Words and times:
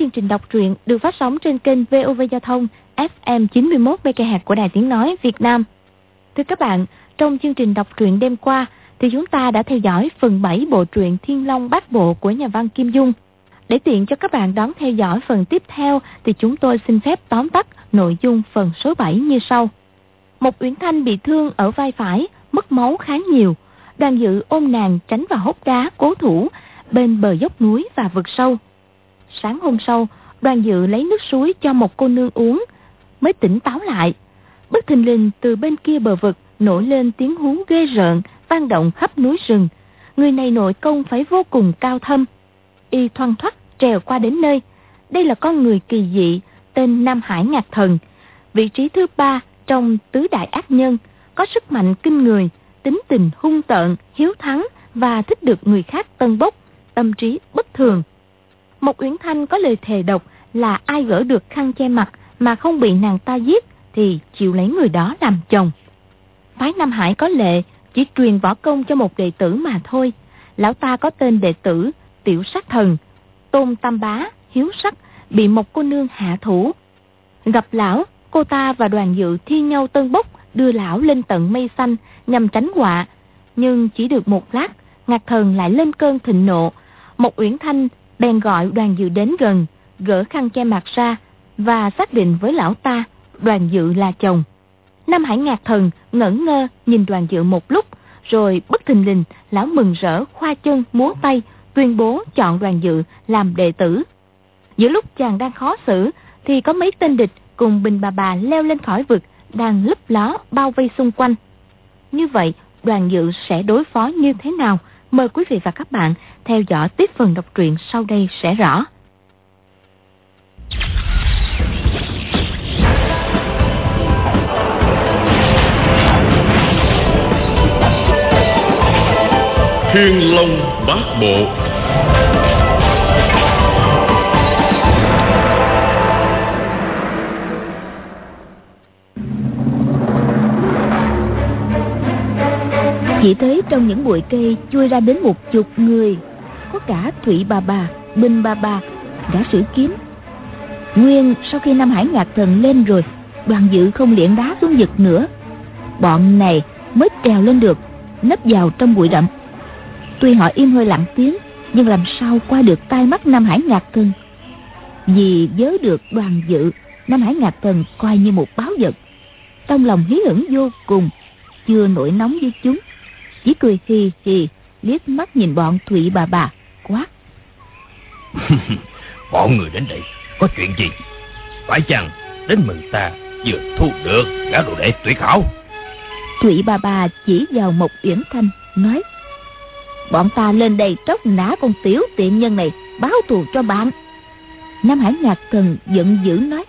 chương 0.00 0.10
trình 0.10 0.28
đọc 0.28 0.50
truyện 0.50 0.74
được 0.86 0.98
phát 0.98 1.14
sóng 1.20 1.38
trên 1.38 1.58
kênh 1.58 1.84
VOV 1.84 2.22
Giao 2.30 2.40
thông 2.40 2.66
FM 2.96 3.46
91 3.46 4.00
MHz 4.04 4.38
của 4.44 4.54
Đài 4.54 4.68
Tiếng 4.68 4.88
Nói 4.88 5.16
Việt 5.22 5.40
Nam. 5.40 5.64
Thưa 6.36 6.42
các 6.42 6.58
bạn, 6.58 6.86
trong 7.18 7.38
chương 7.38 7.54
trình 7.54 7.74
đọc 7.74 7.88
truyện 7.96 8.18
đêm 8.18 8.36
qua 8.36 8.66
thì 8.98 9.10
chúng 9.10 9.26
ta 9.26 9.50
đã 9.50 9.62
theo 9.62 9.78
dõi 9.78 10.10
phần 10.18 10.42
7 10.42 10.66
bộ 10.70 10.84
truyện 10.84 11.16
Thiên 11.22 11.46
Long 11.46 11.70
Bát 11.70 11.92
Bộ 11.92 12.14
của 12.14 12.30
nhà 12.30 12.48
văn 12.48 12.68
Kim 12.68 12.90
Dung. 12.90 13.12
Để 13.68 13.78
tiện 13.78 14.06
cho 14.06 14.16
các 14.16 14.32
bạn 14.32 14.54
đón 14.54 14.72
theo 14.78 14.90
dõi 14.90 15.20
phần 15.26 15.44
tiếp 15.44 15.62
theo 15.68 16.00
thì 16.24 16.32
chúng 16.32 16.56
tôi 16.56 16.80
xin 16.88 17.00
phép 17.00 17.20
tóm 17.28 17.48
tắt 17.48 17.66
nội 17.92 18.16
dung 18.22 18.42
phần 18.52 18.70
số 18.84 18.94
7 18.94 19.14
như 19.14 19.38
sau. 19.38 19.68
Một 20.40 20.54
Uyển 20.62 20.74
Thanh 20.74 21.04
bị 21.04 21.16
thương 21.16 21.50
ở 21.56 21.70
vai 21.70 21.92
phải, 21.92 22.26
mất 22.52 22.72
máu 22.72 22.96
khá 22.96 23.16
nhiều. 23.32 23.56
Đoàn 23.98 24.16
dự 24.16 24.42
ôm 24.48 24.72
nàng 24.72 24.98
tránh 25.08 25.24
vào 25.30 25.38
hốc 25.38 25.64
đá 25.64 25.90
cố 25.96 26.14
thủ 26.14 26.48
bên 26.90 27.20
bờ 27.20 27.32
dốc 27.32 27.60
núi 27.60 27.88
và 27.96 28.10
vực 28.14 28.28
sâu. 28.28 28.58
Sáng 29.42 29.58
hôm 29.60 29.76
sau, 29.86 30.08
đoàn 30.40 30.62
dự 30.62 30.86
lấy 30.86 31.04
nước 31.04 31.22
suối 31.30 31.52
cho 31.60 31.72
một 31.72 31.96
cô 31.96 32.08
nương 32.08 32.30
uống, 32.34 32.64
mới 33.20 33.32
tỉnh 33.32 33.60
táo 33.60 33.78
lại. 33.78 34.14
Bất 34.70 34.86
thình 34.86 35.04
lình 35.04 35.30
từ 35.40 35.56
bên 35.56 35.76
kia 35.76 35.98
bờ 35.98 36.16
vực 36.16 36.36
nổi 36.58 36.82
lên 36.82 37.12
tiếng 37.12 37.36
hú 37.36 37.56
ghê 37.68 37.86
rợn, 37.86 38.22
vang 38.48 38.68
động 38.68 38.90
khắp 38.96 39.18
núi 39.18 39.36
rừng. 39.46 39.68
Người 40.16 40.32
này 40.32 40.50
nội 40.50 40.74
công 40.74 41.04
phải 41.04 41.24
vô 41.30 41.42
cùng 41.50 41.72
cao 41.80 41.98
thâm. 41.98 42.24
Y 42.90 43.08
thoăn 43.08 43.34
thoắt 43.38 43.54
trèo 43.78 44.00
qua 44.00 44.18
đến 44.18 44.40
nơi. 44.40 44.60
Đây 45.10 45.24
là 45.24 45.34
con 45.34 45.62
người 45.62 45.80
kỳ 45.88 46.04
dị, 46.14 46.40
tên 46.74 47.04
Nam 47.04 47.20
Hải 47.24 47.44
Ngạc 47.44 47.66
Thần. 47.70 47.98
Vị 48.54 48.68
trí 48.68 48.88
thứ 48.88 49.06
ba 49.16 49.40
trong 49.66 49.98
tứ 50.12 50.26
đại 50.30 50.46
ác 50.46 50.70
nhân, 50.70 50.98
có 51.34 51.46
sức 51.54 51.72
mạnh 51.72 51.94
kinh 51.94 52.24
người, 52.24 52.48
tính 52.82 53.00
tình 53.08 53.30
hung 53.36 53.62
tợn, 53.62 53.96
hiếu 54.14 54.32
thắng 54.38 54.66
và 54.94 55.22
thích 55.22 55.42
được 55.42 55.58
người 55.62 55.82
khác 55.82 56.18
tân 56.18 56.38
bốc, 56.38 56.54
tâm 56.94 57.12
trí 57.12 57.38
bất 57.54 57.74
thường. 57.74 58.02
Một 58.80 59.02
Uyển 59.02 59.16
Thanh 59.20 59.46
có 59.46 59.58
lời 59.58 59.76
thề 59.82 60.02
độc 60.02 60.22
là 60.54 60.80
ai 60.86 61.04
gỡ 61.04 61.22
được 61.22 61.42
khăn 61.50 61.72
che 61.72 61.88
mặt 61.88 62.10
mà 62.38 62.54
không 62.54 62.80
bị 62.80 62.92
nàng 62.92 63.18
ta 63.18 63.34
giết 63.34 63.64
thì 63.92 64.18
chịu 64.34 64.54
lấy 64.54 64.68
người 64.68 64.88
đó 64.88 65.14
làm 65.20 65.38
chồng. 65.48 65.70
Phái 66.58 66.72
Nam 66.78 66.90
Hải 66.90 67.14
có 67.14 67.28
lệ 67.28 67.62
chỉ 67.94 68.06
truyền 68.16 68.38
võ 68.38 68.54
công 68.54 68.84
cho 68.84 68.94
một 68.94 69.16
đệ 69.16 69.30
tử 69.38 69.54
mà 69.54 69.80
thôi. 69.84 70.12
Lão 70.56 70.74
ta 70.74 70.96
có 70.96 71.10
tên 71.10 71.40
đệ 71.40 71.52
tử 71.52 71.90
Tiểu 72.24 72.42
Sát 72.42 72.68
Thần, 72.68 72.96
Tôn 73.50 73.76
Tam 73.76 74.00
Bá, 74.00 74.24
Hiếu 74.50 74.70
Sắc 74.82 74.94
bị 75.30 75.48
một 75.48 75.72
cô 75.72 75.82
nương 75.82 76.06
hạ 76.12 76.36
thủ. 76.40 76.72
Gặp 77.44 77.66
lão, 77.72 78.04
cô 78.30 78.44
ta 78.44 78.72
và 78.72 78.88
đoàn 78.88 79.14
dự 79.16 79.38
thi 79.46 79.60
nhau 79.60 79.86
tân 79.86 80.12
bốc 80.12 80.26
đưa 80.54 80.72
lão 80.72 80.98
lên 80.98 81.22
tận 81.22 81.52
mây 81.52 81.70
xanh 81.78 81.96
nhằm 82.26 82.48
tránh 82.48 82.70
họa. 82.74 83.06
Nhưng 83.56 83.88
chỉ 83.88 84.08
được 84.08 84.28
một 84.28 84.54
lát, 84.54 84.72
Ngạc 85.06 85.22
Thần 85.26 85.56
lại 85.56 85.70
lên 85.70 85.92
cơn 85.92 86.18
thịnh 86.18 86.46
nộ. 86.46 86.72
Một 87.18 87.40
Uyển 87.40 87.58
Thanh 87.58 87.88
bèn 88.20 88.40
gọi 88.40 88.70
đoàn 88.74 88.94
dự 88.98 89.08
đến 89.08 89.36
gần, 89.38 89.66
gỡ 89.98 90.24
khăn 90.30 90.50
che 90.50 90.64
mặt 90.64 90.84
ra 90.94 91.16
và 91.58 91.90
xác 91.90 92.12
định 92.12 92.38
với 92.40 92.52
lão 92.52 92.74
ta 92.74 93.04
đoàn 93.42 93.68
dự 93.72 93.92
là 93.92 94.12
chồng. 94.12 94.42
Nam 95.06 95.24
Hải 95.24 95.36
Ngạc 95.38 95.60
Thần 95.64 95.90
ngẩn 96.12 96.44
ngơ 96.44 96.66
nhìn 96.86 97.06
đoàn 97.06 97.26
dự 97.30 97.42
một 97.42 97.72
lúc, 97.72 97.84
rồi 98.24 98.62
bất 98.68 98.86
thình 98.86 99.06
lình 99.06 99.24
lão 99.50 99.66
mừng 99.66 99.92
rỡ 99.92 100.24
khoa 100.32 100.54
chân 100.54 100.84
múa 100.92 101.12
tay 101.22 101.42
tuyên 101.74 101.96
bố 101.96 102.22
chọn 102.34 102.58
đoàn 102.58 102.80
dự 102.82 103.02
làm 103.28 103.56
đệ 103.56 103.72
tử. 103.72 104.02
Giữa 104.76 104.88
lúc 104.88 105.16
chàng 105.16 105.38
đang 105.38 105.52
khó 105.52 105.76
xử 105.86 106.10
thì 106.44 106.60
có 106.60 106.72
mấy 106.72 106.92
tên 106.98 107.16
địch 107.16 107.30
cùng 107.56 107.82
Bình 107.82 108.00
bà 108.00 108.10
bà 108.10 108.34
leo 108.34 108.62
lên 108.62 108.78
khỏi 108.78 109.02
vực 109.08 109.22
đang 109.54 109.86
lấp 109.86 109.98
ló 110.08 110.38
bao 110.50 110.70
vây 110.70 110.90
xung 110.98 111.10
quanh. 111.10 111.34
Như 112.12 112.26
vậy 112.26 112.54
đoàn 112.82 113.10
dự 113.10 113.30
sẽ 113.48 113.62
đối 113.62 113.84
phó 113.84 114.06
như 114.06 114.32
thế 114.32 114.50
nào? 114.50 114.78
Mời 115.10 115.28
quý 115.28 115.44
vị 115.48 115.60
và 115.64 115.70
các 115.70 115.92
bạn 115.92 116.14
theo 116.44 116.60
dõi 116.68 116.88
tiếp 116.88 117.10
phần 117.16 117.34
đọc 117.34 117.44
truyện 117.54 117.76
sau 117.92 118.04
đây 118.08 118.28
sẽ 118.42 118.54
rõ. 118.54 118.84
Thiên 129.92 130.34
Long 130.34 130.84
Bát 130.86 131.18
Bộ 131.20 131.46
Chỉ 143.22 143.34
thấy 143.34 143.62
trong 143.68 143.88
những 143.88 144.04
bụi 144.04 144.22
cây 144.30 144.56
chui 144.72 144.88
ra 144.88 145.00
đến 145.00 145.22
một 145.22 145.52
chục 145.52 145.66
người 145.76 146.18
Có 146.72 146.78
cả 146.78 147.10
Thụy 147.22 147.44
bà 147.48 147.60
bà, 147.60 147.88
Bình 148.14 148.42
bà 148.42 148.54
bà, 148.54 148.80
đã 149.32 149.44
sử 149.52 149.62
kiếm. 149.74 149.94
Nguyên 150.96 151.34
sau 151.50 151.60
khi 151.60 151.74
Nam 151.74 151.90
Hải 151.90 152.06
Ngạc 152.06 152.28
Thần 152.36 152.62
lên 152.62 152.84
rồi 152.84 153.04
Đoàn 153.46 153.68
dự 153.72 153.90
không 153.90 154.14
liễn 154.14 154.36
đá 154.36 154.56
xuống 154.60 154.76
vực 154.76 155.00
nữa. 155.00 155.26
Bọn 156.00 156.38
này 156.38 156.62
mới 156.94 157.08
trèo 157.24 157.42
lên 157.42 157.60
được 157.60 157.78
Nấp 158.22 158.38
vào 158.44 158.70
trong 158.70 158.94
bụi 158.94 159.08
rậm. 159.12 159.26
Tuy 160.20 160.34
họ 160.34 160.48
im 160.54 160.72
hơi 160.72 160.86
lặng 160.86 161.04
tiếng 161.16 161.36
Nhưng 161.72 161.88
làm 161.88 162.04
sao 162.20 162.38
qua 162.48 162.62
được 162.62 162.88
tai 162.88 163.06
mắt 163.06 163.26
Nam 163.26 163.44
Hải 163.44 163.60
Ngạc 163.66 163.84
Thần? 163.92 164.12
Vì 165.06 165.48
nhớ 165.56 165.76
được 165.82 166.02
đoàn 166.12 166.42
dự 166.48 166.70
Nam 167.08 167.22
Hải 167.22 167.34
Ngạc 167.34 167.54
Thần 167.62 167.84
coi 167.98 168.18
như 168.18 168.32
một 168.32 168.48
báo 168.56 168.70
vật. 168.80 168.94
Trong 169.68 169.84
lòng 169.84 170.04
hí 170.08 170.20
hửng 170.26 170.44
vô 170.50 170.68
cùng 170.86 171.08
Chưa 171.66 171.86
nổi 171.86 172.10
nóng 172.10 172.38
với 172.42 172.52
chúng. 172.62 172.78
Chỉ 173.44 173.54
cười 173.54 173.78
hì 173.86 174.10
hì 174.24 174.48
Liếc 174.82 175.08
mắt 175.08 175.36
nhìn 175.36 175.54
bọn 175.54 175.78
Thụy 175.86 176.10
bà 176.10 176.26
bà 176.26 176.50
Quát. 176.82 177.06
Bọn 179.32 179.56
người 179.56 179.70
đến 179.72 179.86
đây 179.88 180.00
Có 180.38 180.48
chuyện 180.56 180.74
gì? 180.78 180.90
Phải 181.66 181.80
chăng 181.80 182.10
đến 182.48 182.62
mừng 182.66 182.82
ta 182.92 183.10
Vừa 183.46 183.58
thu 183.78 183.92
được 184.04 184.48
gã 184.52 184.62
đồ 184.62 184.74
đệ 184.74 184.92
tuyệt 185.04 185.20
hảo? 185.20 185.44
Thụy 186.42 186.62
bà 186.66 186.78
bà 186.78 187.08
chỉ 187.26 187.46
vào 187.50 187.72
một 187.72 187.90
Uyển 188.02 188.22
Thanh 188.32 188.48
Nói. 188.76 189.02
Bọn 190.10 190.28
ta 190.36 190.52
lên 190.52 190.76
đây 190.76 190.96
tróc 191.06 191.26
nã 191.26 191.54
con 191.60 191.72
tiểu 191.84 192.02
tiện 192.16 192.38
nhân 192.38 192.56
này 192.56 192.70
Báo 193.00 193.12
thù 193.28 193.44
cho 193.54 193.62
bạn. 193.62 193.90
Nam 194.84 194.98
Hải 194.98 195.12
Ngạc 195.22 195.38
Thần 195.50 195.76
giận 195.86 196.18
dữ 196.24 196.32
nói. 196.40 196.64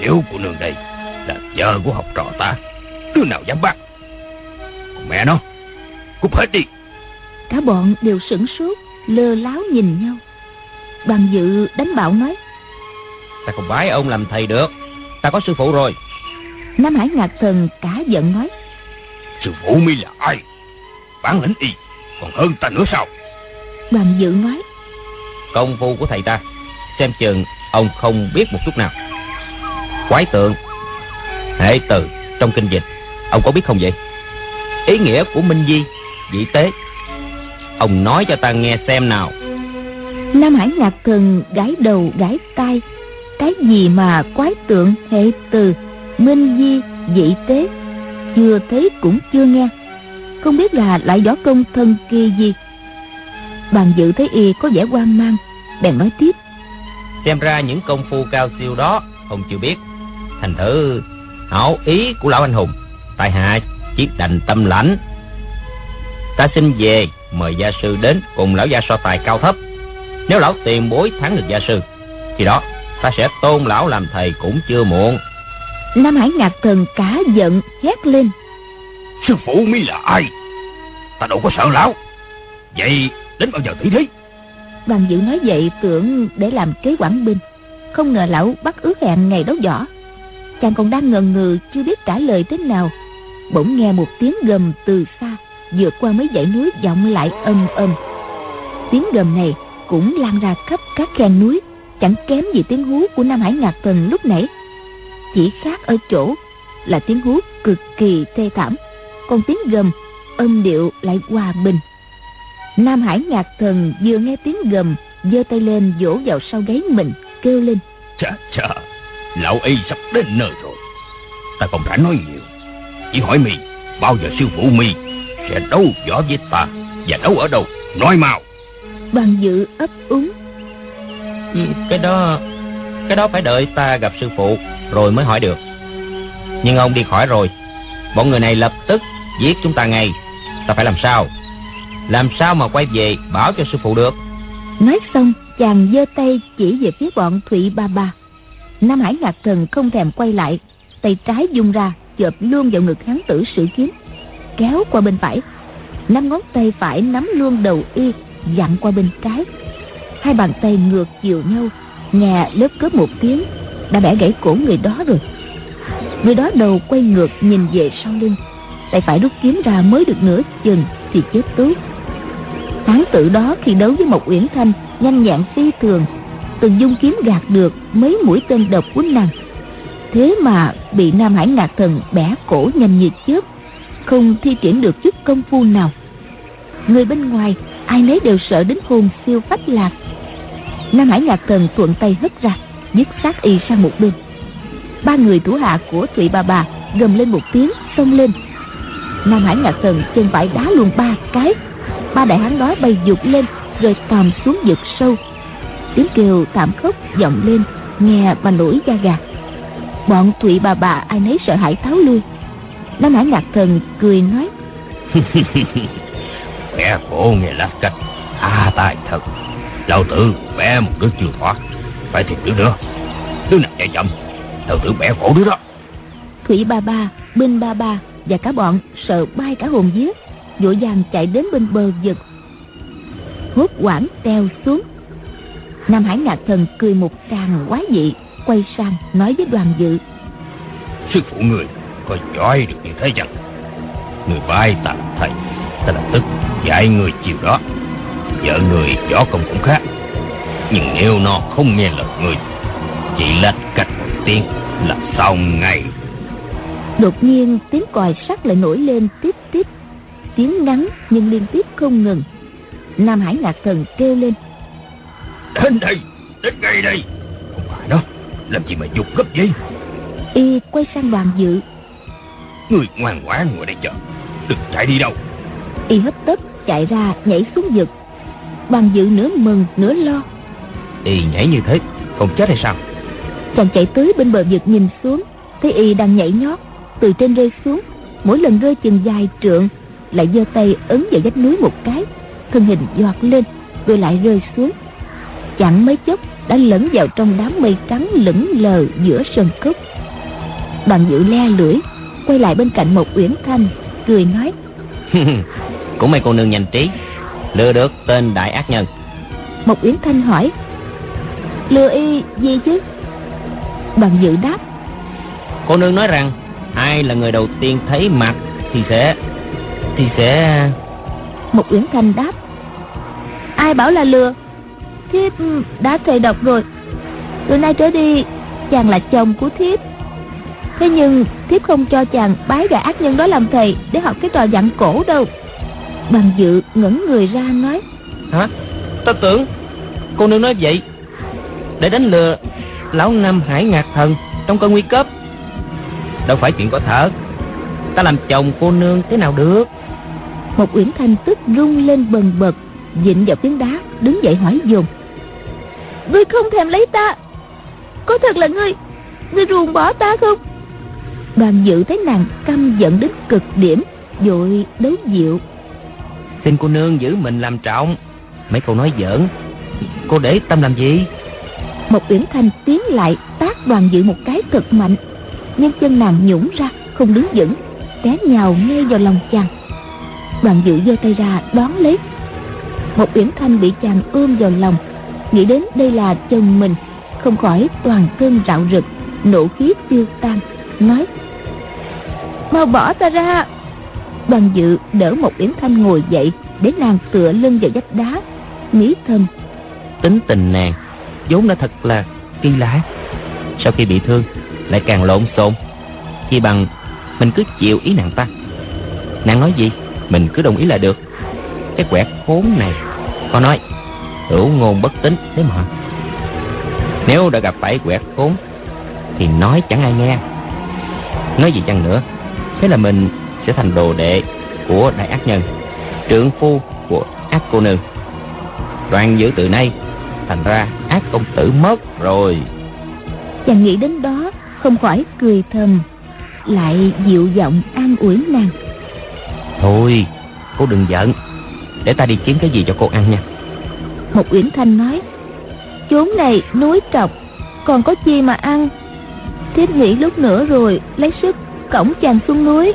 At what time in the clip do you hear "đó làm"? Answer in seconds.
267.88-268.62, 333.16-333.46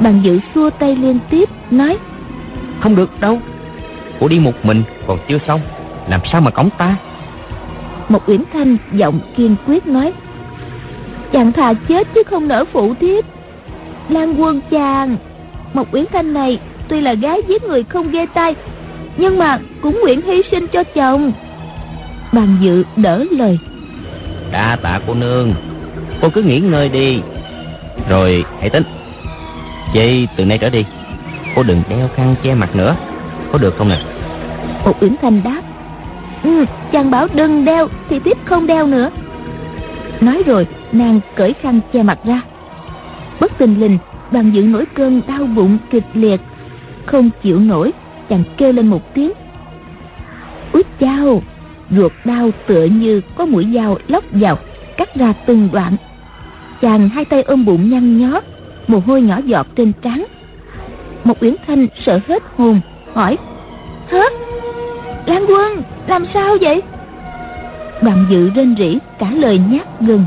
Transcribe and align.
Bằng 0.00 0.20
dự 0.24 0.40
xua 0.54 0.70
tay 0.70 0.96
liên 0.96 1.18
tiếp 1.30 1.48
nói 1.70 1.98
không 2.80 2.96
được 2.96 3.20
đâu 3.20 3.38
cô 4.20 4.28
đi 4.28 4.38
một 4.38 4.52
mình 4.62 4.82
còn 5.06 5.18
chưa 5.28 5.38
xong 5.46 5.60
làm 6.08 6.20
sao 6.32 6.40
mà 6.40 6.50
cổng 6.50 6.70
ta? 6.78 6.96
Một 8.08 8.28
uyển 8.28 8.42
thanh 8.52 8.76
giọng 8.92 9.20
kiên 9.36 9.56
quyết 9.66 9.86
nói 9.86 10.12
chàng 11.32 11.52
thà 11.52 11.72
chết 11.72 12.08
chứ 12.14 12.22
không 12.22 12.48
nỡ 12.48 12.64
phụ 12.72 12.94
thiếp. 13.00 13.24
Lan 14.08 14.40
quân 14.40 14.60
chàng 14.70 15.16
một 15.74 15.88
uyển 15.92 16.04
thanh 16.12 16.32
này 16.32 16.60
tuy 16.88 17.00
là 17.00 17.14
gái 17.14 17.42
giết 17.48 17.62
người 17.62 17.84
không 17.84 18.10
ghê 18.10 18.26
tay 18.34 18.54
nhưng 19.16 19.38
mà 19.38 19.58
cũng 19.82 20.00
nguyện 20.02 20.20
hy 20.26 20.42
sinh 20.50 20.66
cho 20.72 20.82
chồng. 20.84 21.32
Bàn 22.32 22.56
dự 22.60 22.84
đỡ 22.96 23.24
lời. 23.30 23.58
Đa 24.52 24.76
tạ 24.82 25.00
cô 25.06 25.14
nương. 25.14 25.54
Cô 26.22 26.28
cứ 26.30 26.42
nghỉ 26.42 26.60
ngơi 26.60 26.88
đi. 26.88 27.20
Rồi 28.08 28.44
hãy 28.60 28.70
tính. 28.70 28.82
Vậy 29.94 30.28
từ 30.36 30.44
nay 30.44 30.58
trở 30.58 30.70
đi 30.70 30.84
cô 31.56 31.62
đừng 31.62 31.82
đeo 31.88 32.08
khăn 32.14 32.34
che 32.42 32.54
mặt 32.54 32.76
nữa. 32.76 32.96
Có 33.52 33.58
được 33.58 33.74
không 33.78 33.88
nè? 33.88 33.98
Một 34.84 35.02
uyển 35.02 35.14
thanh 35.22 35.42
đáp. 35.42 35.60
Ừ, 36.42 36.64
chàng 36.92 37.10
bảo 37.10 37.26
đừng 37.34 37.64
đeo 37.64 37.88
thì 38.08 38.18
tiếp 38.18 38.38
không 38.44 38.66
đeo 38.66 38.86
nữa. 38.86 39.10
Nói 40.20 40.42
rồi 40.46 40.66
nàng 40.92 41.20
cởi 41.34 41.52
khăn 41.52 41.80
che 41.92 42.02
mặt 42.02 42.18
ra. 42.24 42.40
Bất 43.40 43.58
tình 43.58 43.80
lình 43.80 43.98
đoàn 44.30 44.50
dự 44.50 44.62
nổi 44.62 44.84
cơn 44.94 45.20
đau 45.26 45.46
bụng 45.46 45.78
kịch 45.90 46.04
liệt 46.14 46.40
không 47.06 47.30
chịu 47.42 47.58
nổi 47.58 47.92
chàng 48.28 48.42
kêu 48.56 48.72
lên 48.72 48.86
một 48.86 49.14
tiếng. 49.14 49.32
Úi 50.72 50.82
chao, 51.00 51.42
ruột 51.90 52.12
đau 52.24 52.50
tựa 52.66 52.84
như 52.84 53.20
có 53.36 53.46
mũi 53.46 53.66
dao 53.74 53.98
lóc 54.08 54.24
vào, 54.30 54.58
cắt 54.96 55.14
ra 55.14 55.32
từng 55.46 55.68
đoạn. 55.72 55.96
Chàng 56.80 57.08
hai 57.08 57.24
tay 57.24 57.42
ôm 57.42 57.64
bụng 57.64 57.90
nhăn 57.90 58.18
nhó, 58.18 58.40
mồ 58.86 58.98
hôi 58.98 59.20
nhỏ 59.20 59.40
giọt 59.44 59.66
trên 59.76 59.92
trán. 60.02 60.24
Một 61.24 61.42
uyển 61.42 61.54
thanh 61.66 61.86
sợ 62.04 62.20
hết 62.28 62.42
hồn, 62.56 62.80
hỏi 63.14 63.38
hả 64.08 64.24
lan 65.26 65.46
quân, 65.48 65.82
làm 66.06 66.26
sao 66.34 66.56
vậy? 66.60 66.82
Đoàn 68.02 68.26
dự 68.30 68.50
rên 68.50 68.74
rỉ 68.78 68.98
cả 69.18 69.30
lời 69.30 69.60
nhát 69.70 70.00
gừng 70.00 70.24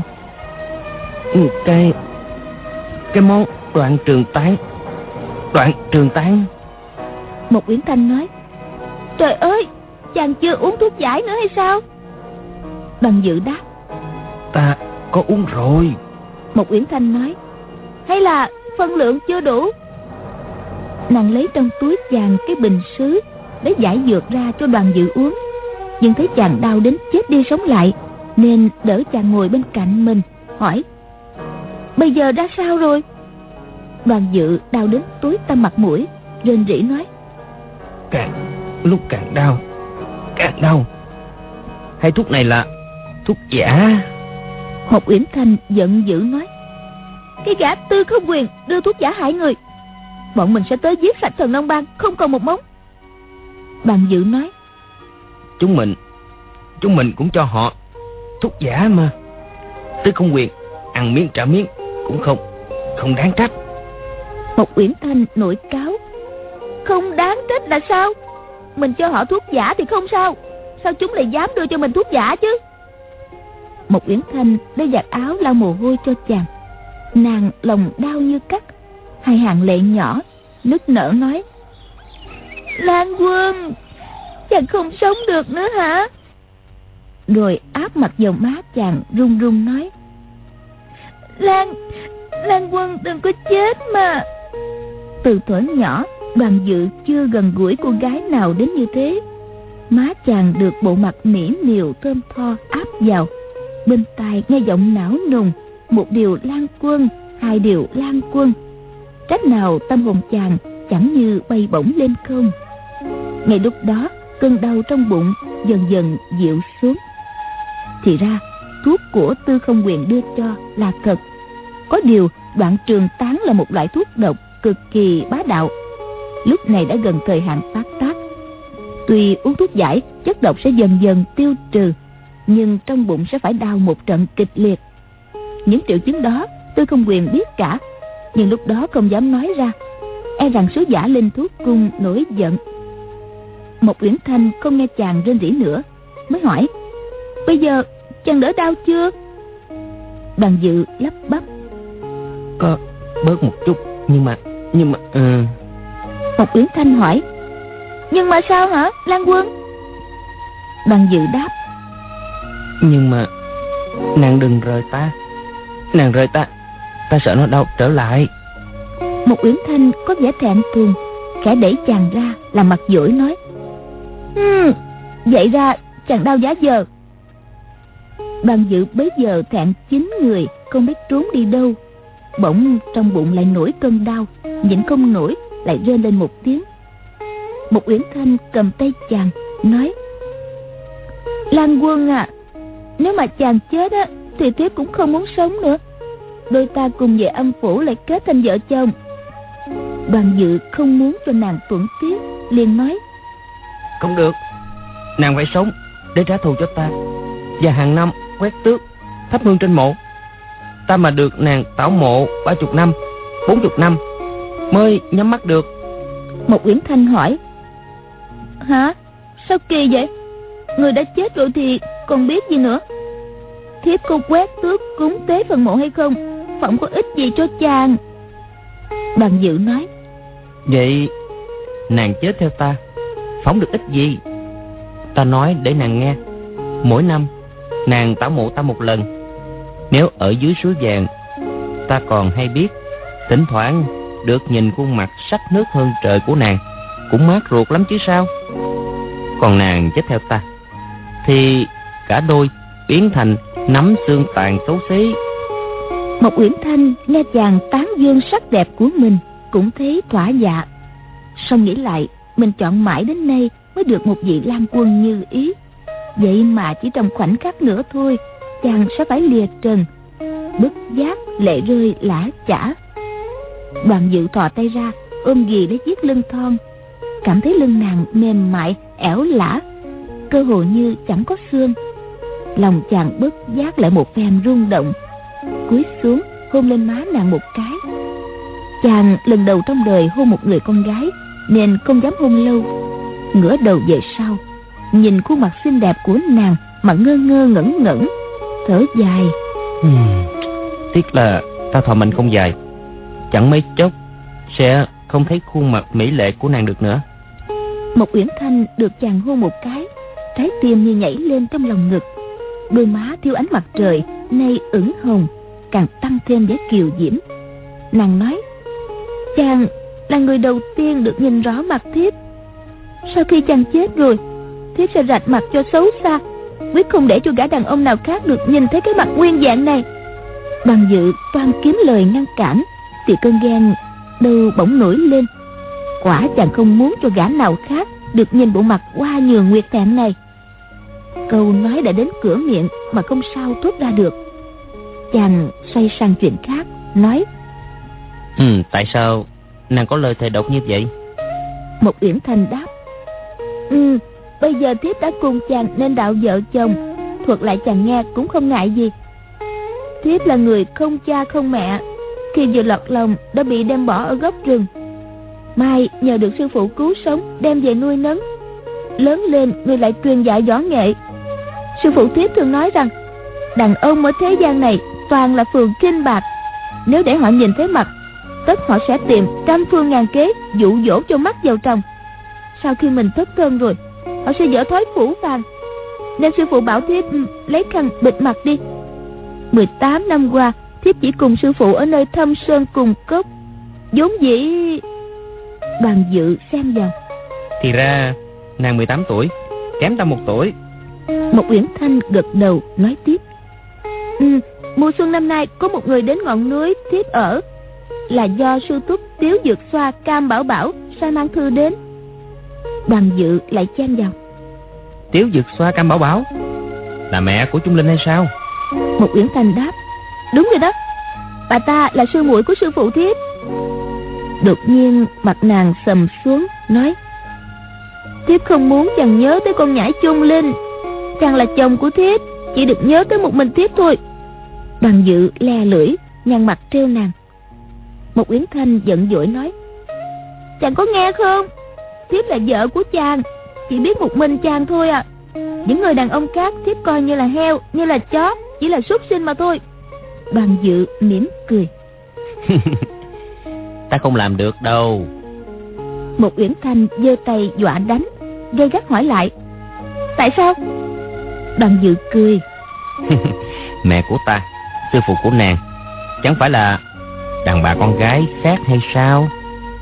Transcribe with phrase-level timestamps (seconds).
[1.34, 1.92] một cái
[3.12, 4.56] cái món đoạn trường tán,
[5.52, 6.44] đoạn trường tán
[7.50, 8.28] một uyển thanh nói
[9.18, 9.66] trời ơi
[10.14, 11.80] chàng chưa uống thuốc giải nữa hay sao?
[13.00, 13.58] Đoàn dự đáp
[14.52, 14.76] ta
[15.12, 15.94] có uống rồi.
[16.54, 17.34] Một uyển thanh nói
[18.08, 19.70] hay là phân lượng chưa đủ?
[21.08, 23.20] Nàng lấy trong túi chàng cái bình sứ
[23.62, 25.34] để giải dược ra cho đoàn dự uống.
[26.00, 27.92] Nhưng thấy chàng đau đến chết đi sống lại
[28.36, 30.20] nên đỡ chàng ngồi bên cạnh mình
[30.58, 30.84] hỏi
[31.96, 33.02] bây giờ ra sao rồi?
[34.04, 36.06] Đoàn dự đau đến túi tâm mặt mũi
[36.44, 37.06] rên rỉ nói
[38.10, 38.32] càng
[38.82, 39.58] lúc càng đau
[40.36, 40.86] càng đau.
[41.98, 42.66] Hai thuốc này là
[43.24, 44.00] thuốc giả.
[44.90, 46.46] Một uyển thanh giận dữ nói
[47.44, 49.54] cái gã tư không quyền đưa thuốc giả hại người.
[50.34, 52.60] Bọn mình sẽ tới giết sạch thần long bang không còn một mống.
[53.84, 54.50] Bàn dự nói
[55.60, 55.94] chúng mình
[56.80, 57.72] chúng mình cũng cho họ
[58.40, 59.10] thuốc giả mà.
[60.04, 60.48] Tư không quyền
[60.92, 61.66] ăn miếng trả miếng
[62.06, 62.38] cũng không
[62.98, 63.50] không đáng trách.
[64.56, 65.92] Một uyển thanh nổi cáo
[66.90, 68.12] không đáng trách là sao?
[68.76, 70.36] Mình cho họ thuốc giả thì không sao.
[70.84, 72.58] Sao chúng lại dám đưa cho mình thuốc giả chứ?
[73.88, 76.44] Một uyển thanh lấy giặt áo lau mồ hôi cho chàng.
[77.14, 78.64] Nàng lòng đau như cắt.
[79.22, 80.20] Hai hàng lệ nhỏ
[80.64, 81.42] nức nở nói.
[82.78, 83.74] Lan quân
[84.50, 86.08] chàng không sống được nữa hả?
[87.28, 89.90] Rồi áp mặt vào má chàng run run nói.
[91.38, 91.74] Lan
[92.44, 94.24] lan quân đừng có chết mà.
[95.22, 96.04] Từ tuổi nhỏ
[96.40, 99.20] đoàn dự chưa gần gũi cô gái nào đến như thế.
[99.90, 103.26] Má chàng được bộ mặt mỉm miều thơm tho áp vào.
[103.86, 105.52] Bên tai nghe giọng não nùng,
[105.90, 107.08] một điều lan quân,
[107.40, 108.52] hai điều lan quân.
[109.28, 110.56] Cách nào tâm hồn chàng
[110.90, 112.50] chẳng như bay bổng lên không?
[113.46, 114.08] Ngay lúc đó,
[114.40, 115.32] cơn đau trong bụng
[115.66, 116.96] dần dần dịu xuống.
[118.04, 118.38] Thì ra,
[118.84, 121.18] thuốc của tư không quyền đưa cho là thật.
[121.88, 125.70] Có điều, đoạn trường tán là một loại thuốc độc cực kỳ bá đạo
[126.44, 128.16] lúc này đã gần thời hạn phát tác.
[129.06, 131.92] Tuy uống thuốc giải, chất độc sẽ dần dần tiêu trừ,
[132.46, 134.80] nhưng trong bụng sẽ phải đau một trận kịch liệt.
[135.66, 137.78] Những triệu chứng đó, tôi không quyền biết cả,
[138.34, 139.72] nhưng lúc đó không dám nói ra.
[140.38, 142.56] E rằng sứ giả linh thuốc cung nổi giận.
[143.80, 145.82] Một uyển thanh không nghe chàng rên rỉ nữa,
[146.28, 146.68] mới hỏi,
[147.46, 147.82] bây giờ
[148.24, 149.10] chàng đỡ đau chưa?
[150.36, 151.42] Bàn dự lắp bắp,
[152.58, 152.78] có
[153.26, 153.76] bớt một chút,
[154.08, 154.36] nhưng mà
[154.72, 155.59] nhưng mà uh
[156.40, 157.22] một uyển thanh hỏi.
[158.10, 159.48] Nhưng mà sao hả lan quân?
[160.88, 161.48] Bàn dự đáp.
[162.82, 163.26] Nhưng mà
[164.16, 165.10] nàng đừng rời ta.
[165.94, 166.46] Nàng rời ta
[167.10, 168.28] ta sợ nó đau trở lại.
[169.26, 170.94] Một uyển thanh có vẻ thẹn thùng
[171.44, 173.36] khẽ đẩy chàng ra làm mặt dỗi nói.
[174.34, 174.72] Ừ,
[175.24, 175.74] Vậy ra
[176.08, 176.84] chàng đau giá giờ.
[178.42, 181.72] Đoàn dự bấy giờ thẹn chín người Không biết trốn đi đâu.
[182.40, 186.62] Bỗng trong bụng lại nổi cơn đau Nhịn không nổi lại rên lên một tiếng.
[187.70, 189.30] Một Uyển Thanh cầm tay chàng,
[189.62, 189.92] Nói,
[191.50, 192.28] Lan quân à
[192.98, 194.06] Nếu mà chàng chết á,
[194.38, 195.76] Thì thiếp cũng không muốn sống nữa.
[196.50, 198.90] Đôi ta cùng về âm phủ lại kết thành vợ chồng.
[200.08, 202.16] Đoàn dự không muốn cho nàng tuẫn tiếc
[202.50, 202.98] liền nói,
[204.00, 204.34] Không được,
[205.18, 205.70] Nàng phải sống
[206.14, 206.88] để trả thù cho ta.
[207.62, 208.80] Và hàng năm quét tước
[209.30, 209.94] Thắp hương trên mộ.
[210.88, 212.92] Ta mà được nàng tảo mộ ba chục năm,
[213.48, 213.96] bốn chục năm
[214.70, 215.66] Mới nhắm mắt được.
[216.46, 217.38] Một Uyển Thanh hỏi.
[218.60, 218.94] Hả?
[219.48, 220.08] Sao kỳ vậy?
[220.78, 222.78] Người đã chết rồi thì còn biết gì nữa?
[223.82, 226.14] Thiếp cô quét tước cúng tế phần mộ hay không?
[226.60, 227.96] Phỏng có ích gì cho chàng?
[229.18, 229.86] Đoàn dự nói.
[230.66, 231.08] Vậy
[231.88, 232.74] nàng chết theo ta.
[233.44, 234.18] Phóng được ích gì?
[235.14, 236.14] Ta nói để nàng nghe.
[236.82, 237.26] Mỗi năm
[237.86, 239.26] nàng tảo mộ ta một lần.
[239.90, 241.06] Nếu ở dưới suối vàng
[241.88, 242.68] Ta còn hay biết
[243.28, 243.84] Thỉnh thoảng
[244.24, 246.58] được nhìn khuôn mặt sắc nước hơn trời của nàng.
[247.10, 248.26] Cũng mát ruột lắm chứ sao?
[249.40, 250.42] Còn nàng chết theo ta,
[251.26, 251.66] Thì
[252.08, 252.50] cả đôi
[252.88, 253.36] biến thành
[253.68, 255.14] nắm xương tàn xấu xí.
[256.20, 259.18] Một Uyển Thanh nghe chàng tán dương sắc đẹp của mình
[259.50, 260.64] Cũng thấy thỏa dạ.
[261.48, 265.24] Xong nghĩ lại, Mình chọn mãi đến nay Mới được một vị lam quân như
[265.30, 265.52] ý.
[266.16, 268.18] Vậy mà chỉ trong khoảnh khắc nữa thôi,
[268.62, 269.84] Chàng sẽ phải lìa trần,
[270.60, 272.74] Bất giác lệ rơi lã chả.
[273.88, 274.92] Đoàn dự thò tay ra
[275.24, 276.56] Ôm ghì lấy chiếc lưng thon.
[277.24, 279.60] Cảm thấy lưng nàng mềm mại ẻo lả.
[280.30, 281.72] Cơ hồ như chẳng có xương.
[282.56, 284.92] Lòng chàng bất giác lại một phen rung động.
[285.70, 287.72] Cúi xuống hôn lên má nàng một cái.
[288.82, 291.10] Chàng lần đầu trong đời hôn một người con gái
[291.50, 292.62] nên không dám hôn lâu.
[293.34, 294.36] Ngửa đầu về sau
[294.92, 298.08] nhìn khuôn mặt xinh đẹp của nàng mà ngơ ngơ ngẩn ngẩn.
[298.68, 299.22] Thở dài.
[299.82, 300.24] Hmm,
[300.94, 302.54] tiếc là ta thọ mệnh không dài
[303.32, 303.92] chẳng mấy chốc
[304.58, 307.00] sẽ không thấy khuôn mặt mỹ lệ của nàng được nữa.
[307.94, 309.86] Một uyển thanh được chàng hôn một cái,
[310.36, 312.04] trái tim như nhảy lên trong lòng ngực.
[312.70, 315.26] Đôi má thiếu ánh mặt trời, nay ửng hồng,
[315.70, 317.14] càng tăng thêm vẻ kiều diễm.
[317.92, 318.40] Nàng nói,
[319.36, 319.66] chàng
[320.08, 322.14] là người đầu tiên được nhìn rõ mặt thiếp.
[323.14, 324.18] Sau khi chàng chết rồi,
[324.76, 326.18] thiếp sẽ rạch mặt cho xấu xa,
[326.74, 329.42] quyết không để cho gã đàn ông nào khác được nhìn thấy cái mặt nguyên
[329.42, 329.84] dạng này.
[330.66, 332.62] Bằng dự toan kiếm lời ngăn cản
[333.10, 333.74] thì cơn ghen
[334.20, 335.26] đâu bỗng nổi lên.
[336.02, 339.64] Quả chàng không muốn cho gã nào khác được nhìn bộ mặt hoa nhường nguyệt
[339.70, 340.14] thẹn này.
[341.30, 344.14] Câu nói đã đến cửa miệng mà không sao thốt ra được.
[345.12, 347.24] Chàng xoay sang chuyện khác nói
[348.38, 349.26] ừ tại sao
[349.70, 350.86] nàng có lời thề độc như vậy?
[351.80, 352.66] Một uyển thanh đáp
[353.70, 353.98] ừ
[354.40, 356.94] bây giờ thiếp đã cùng chàng nên đạo vợ chồng
[357.26, 358.90] thuật lại chàng nghe cũng không ngại gì.
[360.02, 361.80] Thiếp là người không cha không mẹ
[362.34, 364.66] khi vừa lọt lòng đã bị đem bỏ ở góc rừng.
[365.56, 368.20] Mai nhờ được sư phụ cứu sống đem về nuôi nấng.
[368.98, 370.94] Lớn lên người lại truyền dạy võ nghệ.
[371.82, 372.88] Sư phụ thuyết thường nói rằng,
[373.56, 374.78] đàn ông ở thế gian này
[375.10, 376.22] toàn là phường kinh bạc.
[376.86, 377.88] Nếu để họ nhìn thấy mặt,
[378.46, 381.82] tất họ sẽ tìm trăm phương ngàn kế dụ dỗ cho mắt vào trong.
[382.62, 383.76] Sau khi mình thất thân rồi,
[384.26, 385.42] họ sẽ dở thói phủ phàng.
[386.18, 388.58] Nên sư phụ bảo thiếp ừ, lấy khăn bịt mặt đi.
[389.52, 390.52] 18 năm qua
[390.84, 393.26] thiếp chỉ cùng sư phụ ở nơi thâm sơn cùng cốc.
[393.92, 394.50] Vốn dĩ
[395.82, 396.90] đoàn dự xem vào.
[397.62, 398.14] Thì ra
[398.58, 399.28] nàng 18 tuổi
[399.80, 400.52] kém ta một tuổi.
[401.32, 403.20] Một uyển thanh gật đầu nói tiếp.
[404.18, 404.40] Ừ,
[404.76, 407.40] mùa xuân năm nay có một người đến ngọn núi tiếp ở.
[408.08, 411.74] Là do sư túc tiếu dược xoa cam bảo bảo sai mang thư đến.
[412.86, 414.10] Đoàn dự lại chen vào.
[415.12, 416.22] Tiếu dược xoa cam bảo bảo
[417.10, 418.26] là mẹ của trung linh hay sao?
[418.72, 419.72] Một uyển thành đáp
[420.34, 420.72] đúng rồi đó.
[421.50, 423.16] Bà ta là sư muội của sư phụ thiếp.
[424.44, 426.94] Đột nhiên, mặt nàng sầm xuống, nói,
[428.26, 430.52] thiếp không muốn chàng nhớ tới con nhãi chung linh.
[431.20, 432.20] Chàng là chồng của thiếp,
[432.54, 433.98] chỉ được nhớ tới một mình thiếp thôi.
[434.80, 437.10] Đoàn dự le lưỡi, Nhăn mặt trêu nàng.
[438.14, 439.52] Một yến Thanh giận dỗi nói,
[440.60, 441.46] Chàng có nghe không?
[442.10, 443.22] Thiếp là vợ của chàng,
[443.70, 445.04] Chỉ biết một mình chàng thôi à.
[445.66, 448.80] Những người đàn ông khác thiếp coi như là heo, Như là chó, Chỉ là
[448.88, 449.60] xuất sinh mà thôi.
[450.32, 451.68] Đoàn dự mỉm cười.
[453.90, 455.06] Ta không làm được đâu.
[456.18, 458.04] Một Uyển Thanh giơ tay dọa đánh
[458.52, 459.30] Gây gắt hỏi lại
[460.16, 460.54] Tại sao?
[461.58, 462.40] Đoàn dự cười.
[463.84, 464.42] Mẹ của ta
[464.92, 465.56] sư phụ của nàng
[466.22, 466.78] Chẳng phải là
[467.46, 469.28] đàn bà con gái khác hay sao?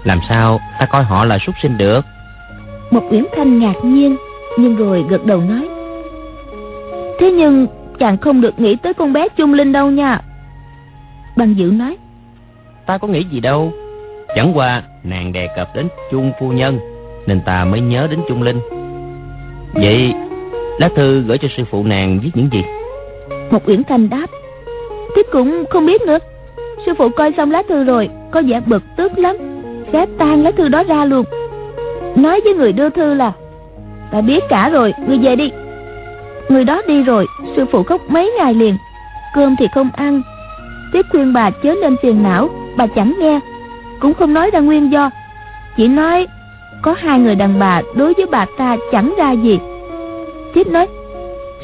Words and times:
Làm 0.05 0.21
sao 0.29 0.61
ta 0.81 0.87
coi 0.87 1.03
họ 1.03 1.25
là 1.25 1.39
súc 1.39 1.55
sinh 1.63 1.79
được? 1.79 2.05
Một 2.91 3.03
Uyển 3.11 3.25
Thanh 3.37 3.59
ngạc 3.59 3.77
nhiên 3.83 4.17
Nhưng 4.59 4.77
rồi 4.77 5.05
gật 5.09 5.25
đầu 5.25 5.41
nói 5.41 5.69
Thế 7.21 7.31
nhưng 7.31 7.67
chàng 7.99 8.19
không 8.19 8.41
được 8.41 8.61
nghĩ 8.61 8.77
tới 8.77 8.95
con 8.95 9.13
bé 9.13 9.29
Trung 9.29 9.55
Linh 9.55 9.73
đâu 9.73 9.91
nha 9.91 10.21
Băng 11.39 11.59
Dữ 11.59 11.71
nói 11.71 11.97
Ta 12.87 12.99
có 12.99 13.09
nghĩ 13.09 13.25
gì 13.25 13.41
đâu. 13.41 13.73
Chẳng 14.37 14.53
qua 14.55 14.83
nàng 15.05 15.33
đề 15.33 15.49
cập 15.57 15.75
đến 15.75 15.89
Trung 16.11 16.33
Phu 16.41 16.53
Nhân 16.53 16.79
Nên 17.27 17.41
ta 17.41 17.65
mới 17.65 17.81
nhớ 17.81 18.07
đến 18.11 18.21
Trung 18.29 18.43
Linh. 18.43 18.61
Vậy 19.75 20.13
lá 20.79 20.89
thư 20.97 21.21
gửi 21.21 21.39
cho 21.39 21.49
sư 21.57 21.63
phụ 21.71 21.85
nàng 21.85 22.21
viết 22.23 22.31
những 22.35 22.49
gì? 22.53 22.63
Một 23.51 23.69
Uyển 23.69 23.85
Thanh 23.85 24.11
đáp 24.11 24.27
Thiếp 25.17 25.27
cũng 25.33 25.65
không 25.71 25.87
biết 25.87 26.03
nữa. 26.03 26.19
Sư 26.87 26.93
phụ 26.99 27.09
coi 27.09 27.33
xong 27.37 27.51
lá 27.51 27.63
thư 27.69 27.85
rồi 27.85 28.09
Có 28.31 28.43
vẻ 28.47 28.61
bực 28.67 28.83
tức 28.97 29.19
lắm. 29.19 29.37
Xé 29.93 30.07
tan 30.19 30.43
lá 30.43 30.51
thư 30.51 30.69
đó 30.69 30.83
ra 30.83 31.05
luôn. 31.05 31.25
Nói 32.17 32.41
với 32.45 32.55
người 32.55 32.73
đưa 32.73 32.91
thư 32.91 33.15
là 33.15 33.33
Ta 34.11 34.21
biết 34.21 34.45
cả 34.49 34.69
rồi, 34.69 34.93
người 35.09 35.19
về 35.19 35.37
đi 35.37 35.51
Người 36.49 36.65
đó 36.65 36.83
đi 36.89 37.03
rồi 37.03 37.27
Sư 37.57 37.67
phụ 37.73 37.83
khóc 37.83 38.01
mấy 38.09 38.33
ngày 38.39 38.55
liền. 38.55 38.77
Cơm 39.35 39.57
thì 39.59 39.67
không 39.75 39.91
ăn 39.97 40.23
Tiếp 40.93 41.07
khuyên 41.11 41.33
bà 41.33 41.51
chớ 41.51 41.75
nên 41.83 41.97
phiền 42.03 42.23
não, 42.23 42.49
Bà 42.77 42.87
chẳng 42.87 43.15
nghe. 43.19 43.41
Cũng 44.01 44.15
không 44.15 44.35
nói 44.35 44.51
ra 44.51 44.61
nguyên 44.61 44.93
do. 44.93 45.11
Chỉ 45.77 45.89
nói, 45.89 46.27
Có 46.83 46.95
hai 46.99 47.19
người 47.19 47.35
đàn 47.35 47.59
bà 47.59 47.83
đối 47.95 48.15
với 48.15 48.27
bà 48.27 48.47
ta 48.59 48.77
chẳng 48.93 49.15
ra 49.19 49.33
gì. 49.33 49.59
Tiếp 50.55 50.67
nói, 50.67 50.87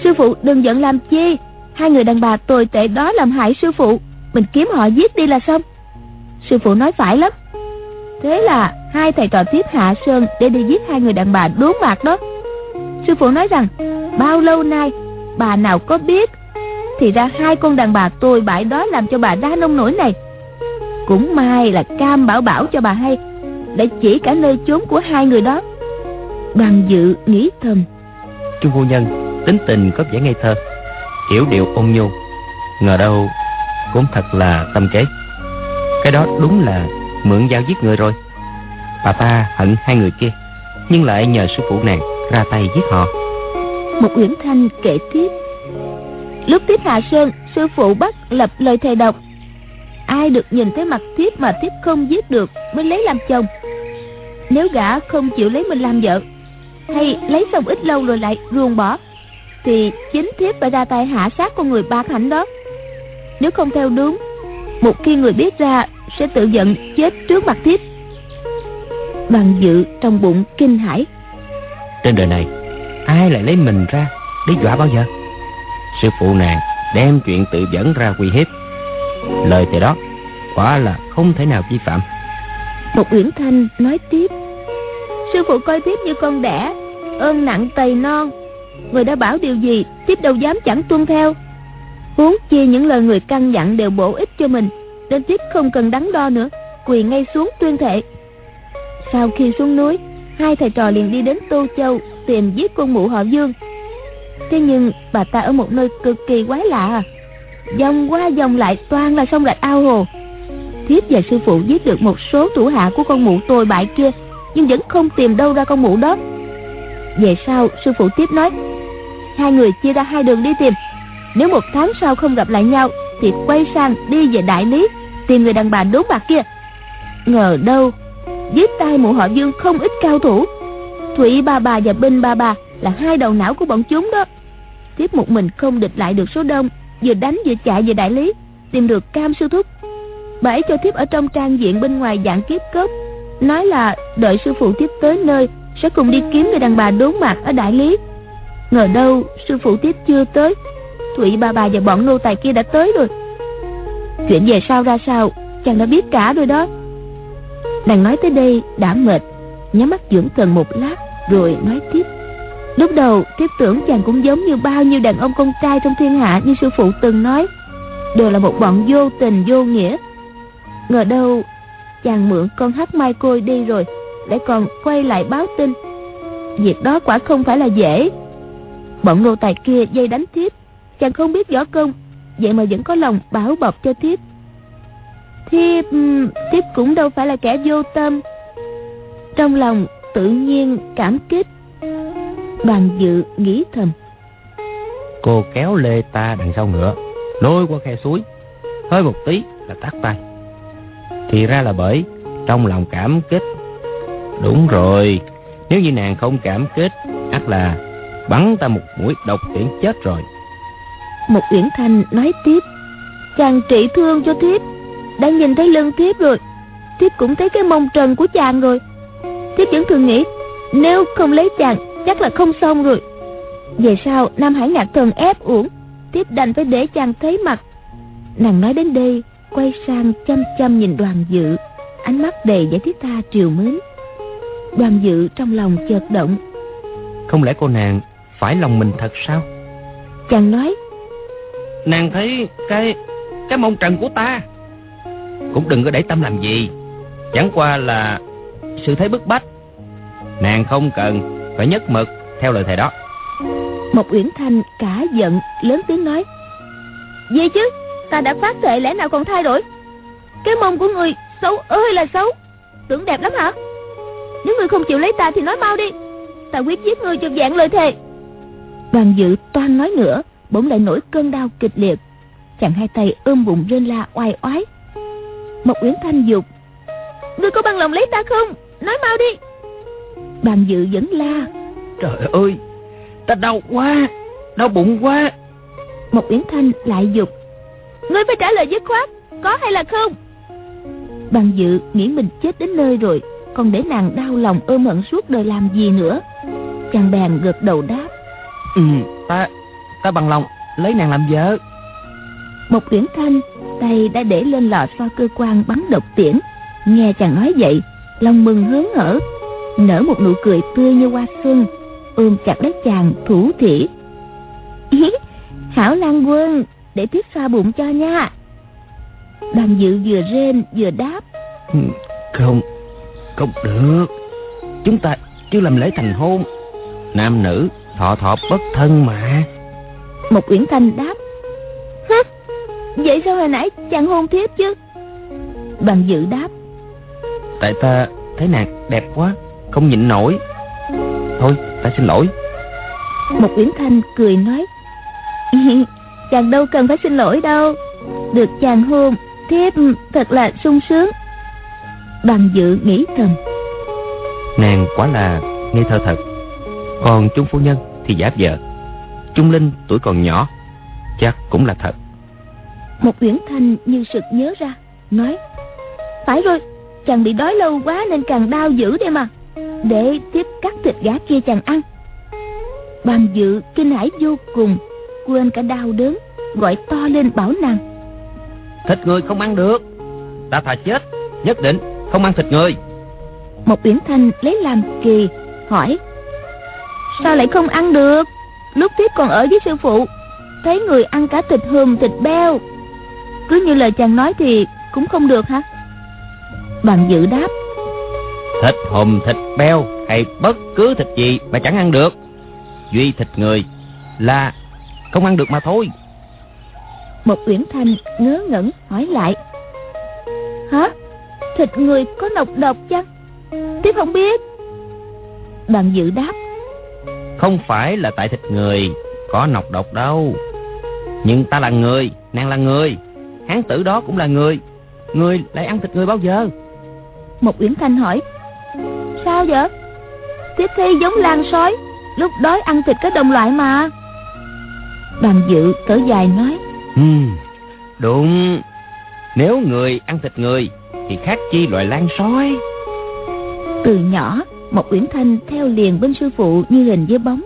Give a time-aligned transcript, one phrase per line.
[0.05, 1.37] Sư phụ đừng giận làm chi,
[1.75, 4.01] Hai người đàn bà tồi tệ đó làm hại sư phụ,
[4.35, 5.63] Mình kiếm họ giết đi là xong.
[6.51, 7.33] Sư phụ nói phải lắm.
[8.23, 11.49] Thế là hai thầy trò tiếp hạ sơn Để đi giết hai người đàn bà
[11.49, 12.17] đốn bạc đó.
[13.07, 13.67] Sư phụ nói rằng,
[14.19, 14.91] Bao lâu nay
[15.39, 16.31] bà nào có biết
[16.99, 19.93] thì ra hai con đàn bà tồi bại đó Làm cho bà đa nông nổi
[19.93, 20.15] này.
[21.07, 23.19] Cũng may là cam bảo bảo cho bà hay
[23.77, 25.61] Để chỉ cả nơi chốn của hai người đó.
[26.55, 27.85] Đoàn dự nghĩ thầm.
[28.61, 29.07] Trung phu nhân
[29.47, 30.55] tính tình có vẻ ngây thơ.
[31.33, 32.09] Hiểu điệu ôn nhu.
[32.83, 33.29] Ngờ đâu
[33.93, 35.05] cũng thật là tâm kế.
[36.03, 36.87] Cái đó đúng là
[37.25, 38.13] mượn dao giết người rồi.
[39.05, 40.31] Bà ta hận hai người kia
[40.89, 42.01] Nhưng lại nhờ sư phụ nàng
[42.33, 43.07] ra tay giết họ.
[44.01, 45.29] Một Uyển Thanh kể tiếp
[46.47, 49.17] Lúc thiếp Hạ Sơn, Sư phụ bắt lập lời thề độc
[50.07, 53.47] Ai được nhìn thấy mặt thiếp mà thiếp không giết được Mới lấy làm chồng.
[54.51, 56.21] Nếu gã không chịu lấy mình làm vợ,
[56.95, 58.99] Hay lấy xong ít lâu rồi lại ruồng bỏ,
[59.65, 62.47] Thì chính thiếp phải ra tay hạ sát con người bạc hạnh đó.
[63.41, 64.19] Nếu không theo đúng,
[64.81, 65.87] Một khi người biết ra
[66.19, 67.81] Sẽ tự giận chết trước mặt thiếp.
[69.29, 71.07] Bằng dự trong bụng kinh hãi.
[72.05, 72.47] Trên đời này,
[73.07, 74.07] ai lại lấy mình ra
[74.49, 75.24] để dọa bao giờ?
[76.03, 76.59] Sư phụ nàng
[76.95, 78.47] đem chuyện tự dẫn ra uy hiếp.
[79.47, 79.97] Lời thầy đó
[80.55, 82.01] quả là không thể nào vi phạm.
[82.97, 84.27] Một uyển thanh nói tiếp,
[85.33, 86.73] sư phụ coi tiếp như con đẻ
[87.19, 88.31] ơn nặng tày non,
[88.93, 91.35] người đã bảo điều gì tiếp đâu dám chẳng tuân theo.
[92.17, 94.69] Huống chi những lời người căn dặn đều bổ ích cho mình
[95.11, 96.49] nên tiếp không cần đắn đo nữa,
[96.87, 98.03] quỳ ngay xuống tuyên thệ.
[99.13, 99.99] Sau khi xuống núi,
[100.39, 103.53] hai thầy trò liền đi đến tô châu tìm giết con mụ họ dương
[104.51, 107.03] thế nhưng bà ta ở một nơi cực kỳ quái lạ.
[107.77, 110.07] Dòng qua dòng lại toàn là sông rạch ao hồ.
[110.89, 113.87] Thiếp và sư phụ giết được một số thủ hạ của con mụ tồi bại
[113.97, 114.11] kia,
[114.55, 116.17] nhưng vẫn không tìm đâu ra con mụ đó.
[117.21, 118.51] Về sau, sư phụ tiếp nói,
[119.37, 120.73] hai người chia ra hai đường đi tìm.
[121.35, 122.89] Nếu một tháng sau không gặp lại nhau,
[123.21, 124.89] thì quay sang đi về đại lý,
[125.27, 126.43] tìm người đàn bà đốn bạc kia.
[127.27, 127.91] Ngờ đâu,
[128.55, 130.45] dưới tay mụ họ dương không ít cao thủ.
[131.17, 134.25] Thủy ba bà và Binh ba bà là hai đầu não của bọn chúng đó.
[134.97, 136.69] Tiếp một mình không địch lại được số đông,
[137.03, 138.33] vừa đánh vừa chạy về đại lý,
[138.73, 139.67] tìm được cam sư thúc.
[140.43, 142.91] Bà ấy cho tiếp ở trong trang diện bên ngoài dạng kiếp cốc,
[143.41, 145.49] nói là đợi sư phụ tiếp tới nơi
[145.83, 147.97] sẽ cùng đi kiếm người đàn bà đốn mặt ở đại lý.
[148.71, 150.55] Ngờ đâu sư phụ tiếp chưa tới,
[151.17, 153.09] thụy ba bà và bọn nô tài kia đã tới rồi.
[154.29, 155.31] Chuyện về sau ra sao,
[155.65, 156.67] chàng đã biết cả rồi đó.
[157.87, 159.23] Nàng nói tới đây đã mệt,
[159.73, 160.97] nhắm mắt dưỡng thần một lát
[161.31, 162.03] rồi nói tiếp
[162.77, 165.95] lúc đầu thiếp tưởng chàng cũng giống như bao nhiêu đàn ông con trai trong
[165.99, 167.47] thiên hạ như sư phụ từng nói.
[168.17, 169.97] Đều là một bọn vô tình, vô nghĩa.
[170.89, 171.43] Ngờ đâu,
[172.05, 173.87] chàng mượn con hát mai côi đi rồi,
[174.29, 175.73] lại còn quay lại báo tin.
[176.59, 178.11] Việc đó quả không phải là dễ.
[179.03, 180.53] Bọn nô tài kia dây đánh thiếp.
[181.01, 181.93] Chàng không biết võ công,
[182.39, 184.19] vậy mà vẫn có lòng bảo bọc cho thiếp.
[185.51, 185.85] Thiếp
[186.53, 188.21] thiếp cũng đâu phải là kẻ vô tâm.
[189.37, 191.47] Trong lòng tự nhiên cảm kích.
[192.65, 193.91] Đoàn dự nghĩ thầm.
[195.23, 196.95] Cô kéo lê ta đằng sau ngựa
[197.41, 198.23] Lôi qua khe suối.
[198.91, 200.17] Hơi một tí là tắt tay.
[201.31, 202.05] Thì ra là bởi
[202.47, 203.43] Trong lòng cảm kích.
[204.43, 205.21] Đúng rồi
[205.71, 206.93] Nếu như nàng không cảm kích
[207.33, 207.77] ắt là
[208.29, 210.21] bắn ta một mũi độc tiễn chết rồi.
[211.29, 212.61] Một Uyển Thanh nói tiếp
[213.39, 214.61] Chàng trị thương cho thiếp
[215.21, 216.39] Đã nhìn thấy lưng thiếp rồi.
[217.01, 218.81] Thiếp cũng thấy cái mông trần của chàng rồi.
[219.57, 220.25] Thiếp vẫn thường nghĩ
[220.73, 223.01] Nếu không lấy chàng chắc là không xong rồi.
[223.79, 225.69] Về sau Nam Hải Ngạc Thần ép uổng
[226.13, 227.61] Thiếp đành phải để chàng thấy mặt.
[228.37, 231.57] Nàng nói đến đây Quay sang chăm chăm nhìn đoàn dự.
[232.05, 233.79] Ánh mắt đầy vẻ thiết tha triều mến.
[234.79, 236.37] Đoàn dự trong lòng chợt động.
[237.29, 238.01] Không lẽ cô nàng
[238.39, 239.43] Phải lòng mình thật sao?
[240.31, 240.75] Chàng nói
[241.87, 242.95] Nàng thấy cái
[243.49, 244.41] Cái mông trần của ta.
[245.55, 246.71] Cũng đừng có để tâm làm gì.
[247.35, 248.19] Chẳng qua là
[248.87, 249.43] sự thấy bức bách.
[250.41, 252.09] Nàng không cần phải nhất mực
[252.41, 252.91] theo lời thầy đó.
[253.93, 256.25] Một uyển thanh cả giận, lớn tiếng nói
[257.31, 257.71] vậy chứ?
[258.11, 259.63] Ta đã phát thệ lẽ nào còn thay đổi?
[260.45, 262.27] Cái mông của người xấu ơi là xấu,
[262.89, 263.53] tưởng đẹp lắm hả?
[264.45, 265.91] Nếu người không chịu lấy ta thì nói mau đi,
[266.53, 267.95] ta quyết giết người cho dạng lời thề.
[268.93, 271.99] Đoàn dự toan nói nữa, bỗng lại nổi cơn đau kịch liệt,
[272.61, 274.65] chàng hai tay ôm bụng rên la oai oái.
[275.65, 276.45] Một uyển thanh dục
[277.39, 278.55] ngươi có bằng lòng lấy ta không?
[278.81, 279.37] Nói mau đi
[280.45, 281.47] bàn dự vẫn la.
[282.01, 282.57] Trời ơi
[283.27, 284.09] ta đau quá
[284.57, 285.33] đau bụng quá.
[286.13, 287.29] Một uyển thanh lại dục
[288.11, 289.11] ngươi phải trả lời dứt khoát
[289.43, 290.13] có hay là không?
[291.31, 293.23] Bàn dự nghĩ mình chết đến nơi rồi
[293.55, 296.21] còn để nàng đau lòng ôm hận suốt đời làm gì nữa.
[296.93, 298.09] Chàng bèn gật đầu đáp
[298.77, 298.83] ừ
[299.29, 299.49] ta
[300.03, 300.45] ta bằng lòng
[300.77, 301.57] lấy nàng làm vợ.
[302.69, 303.41] Một uyển thanh
[303.81, 306.39] tay đã để lên lò xo cơ quan bắn độc tiễn.
[306.87, 307.83] Nghe chàng nói vậy
[308.21, 309.19] lòng mừng hớn hở
[309.79, 311.67] nở một nụ cười tươi như hoa xuân
[312.15, 313.89] ôm chặt lấy chàng thủ thỉ.
[314.91, 315.11] Ý
[315.71, 318.31] hảo lan quân để tiếp xoa bụng cho nha.
[319.55, 321.21] Đoàn dự vừa rên vừa đáp.
[321.73, 321.79] Ừ,
[322.33, 322.61] không
[323.37, 324.07] không được.
[324.85, 325.17] Chúng ta
[325.51, 326.45] chưa làm lễ thành hôn.
[327.15, 329.43] Nam nữ thọ thọ bất thân mà.
[330.31, 331.15] Một uyển thanh đáp.
[332.09, 332.23] Hứ
[332.97, 334.75] vậy sao hồi nãy chàng hôn thiếp chứ?
[335.81, 336.49] Đoàn dự đáp.
[337.61, 338.07] Tại ta
[338.39, 339.35] thấy nàng đẹp quá
[339.75, 340.39] không nhịn nổi.
[341.41, 342.29] Thôi ta xin lỗi.
[343.33, 344.67] Một uyển thanh cười nói
[346.31, 347.75] chàng đâu cần phải xin lỗi đâu.
[348.35, 349.15] Được chàng hôn
[349.49, 349.73] thiếp
[350.13, 351.11] thật là sung sướng.
[352.25, 353.29] Đoàn dự nghĩ thầm.
[354.59, 355.41] Nàng quá là
[355.73, 356.17] ngây thơ thật.
[357.05, 358.57] Còn trung phu nhân thì giả vợ
[359.35, 360.49] trung linh tuổi còn nhỏ
[361.21, 361.93] chắc cũng là thật.
[363.03, 364.75] Một uyển thanh như sực nhớ ra
[365.11, 365.37] nói
[366.27, 366.61] phải rồi
[367.07, 369.29] chàng bị đói lâu quá nên càng đau dữ đây mà
[369.83, 371.81] để tiếp cắt thịt gà kia chàng ăn.
[373.05, 374.77] Bàn dự kinh hãi vô cùng
[375.27, 376.19] quên cả đau đớn
[376.55, 377.79] gọi to lên bảo nàng.
[378.89, 379.83] Thịt người không ăn được.
[380.51, 381.03] Ta thà chết
[381.45, 381.79] nhất định
[382.13, 382.77] không ăn thịt người.
[383.65, 385.29] Một uyển thanh lấy làm kỳ
[385.69, 385.99] hỏi
[387.23, 388.29] sao lại không ăn được?
[388.75, 390.07] Lúc tiếp còn ở với sư phụ
[390.65, 392.61] thấy người ăn cả thịt hùm thịt beo.
[393.49, 395.63] Cứ như lời chàng nói thì cũng không được hả?
[396.83, 397.49] Bàn dự đáp
[398.65, 402.15] Thịt hùm thịt beo hay bất cứ thịt gì mà chẳng ăn được.
[402.93, 403.65] Duy thịt người
[404.19, 404.53] là
[405.13, 405.91] không ăn được mà thôi.
[407.25, 409.35] Một uyển thanh ngớ ngẩn hỏi lại.
[410.73, 410.89] Hả?
[411.57, 413.05] Thịt người có nọc độc chăng?
[413.83, 414.41] Tiếp không biết.
[415.69, 416.33] Bàn dự đáp.
[417.39, 418.91] Không phải là tại thịt người
[419.31, 420.35] có nọc độc đâu.
[421.25, 422.97] Nhưng ta là người, nàng là người.
[423.49, 424.59] Hán tử đó cũng là người.
[425.15, 426.49] Người lại ăn thịt người bao giờ?
[427.41, 428.21] Một uyển thanh hỏi
[429.25, 429.69] sao vậy?
[430.57, 431.77] Tiếp thi giống lan sói
[432.17, 433.89] lúc đói ăn thịt có đồng loại mà.
[435.23, 436.59] Bàn dự cỡ dài nói
[436.97, 437.03] ừ,
[437.99, 438.61] đúng.
[439.37, 440.71] Nếu người ăn thịt người
[441.09, 442.57] thì khác chi loại lan sói.
[443.85, 447.41] Từ nhỏ một uyển thanh theo liền bên sư phụ như hình với bóng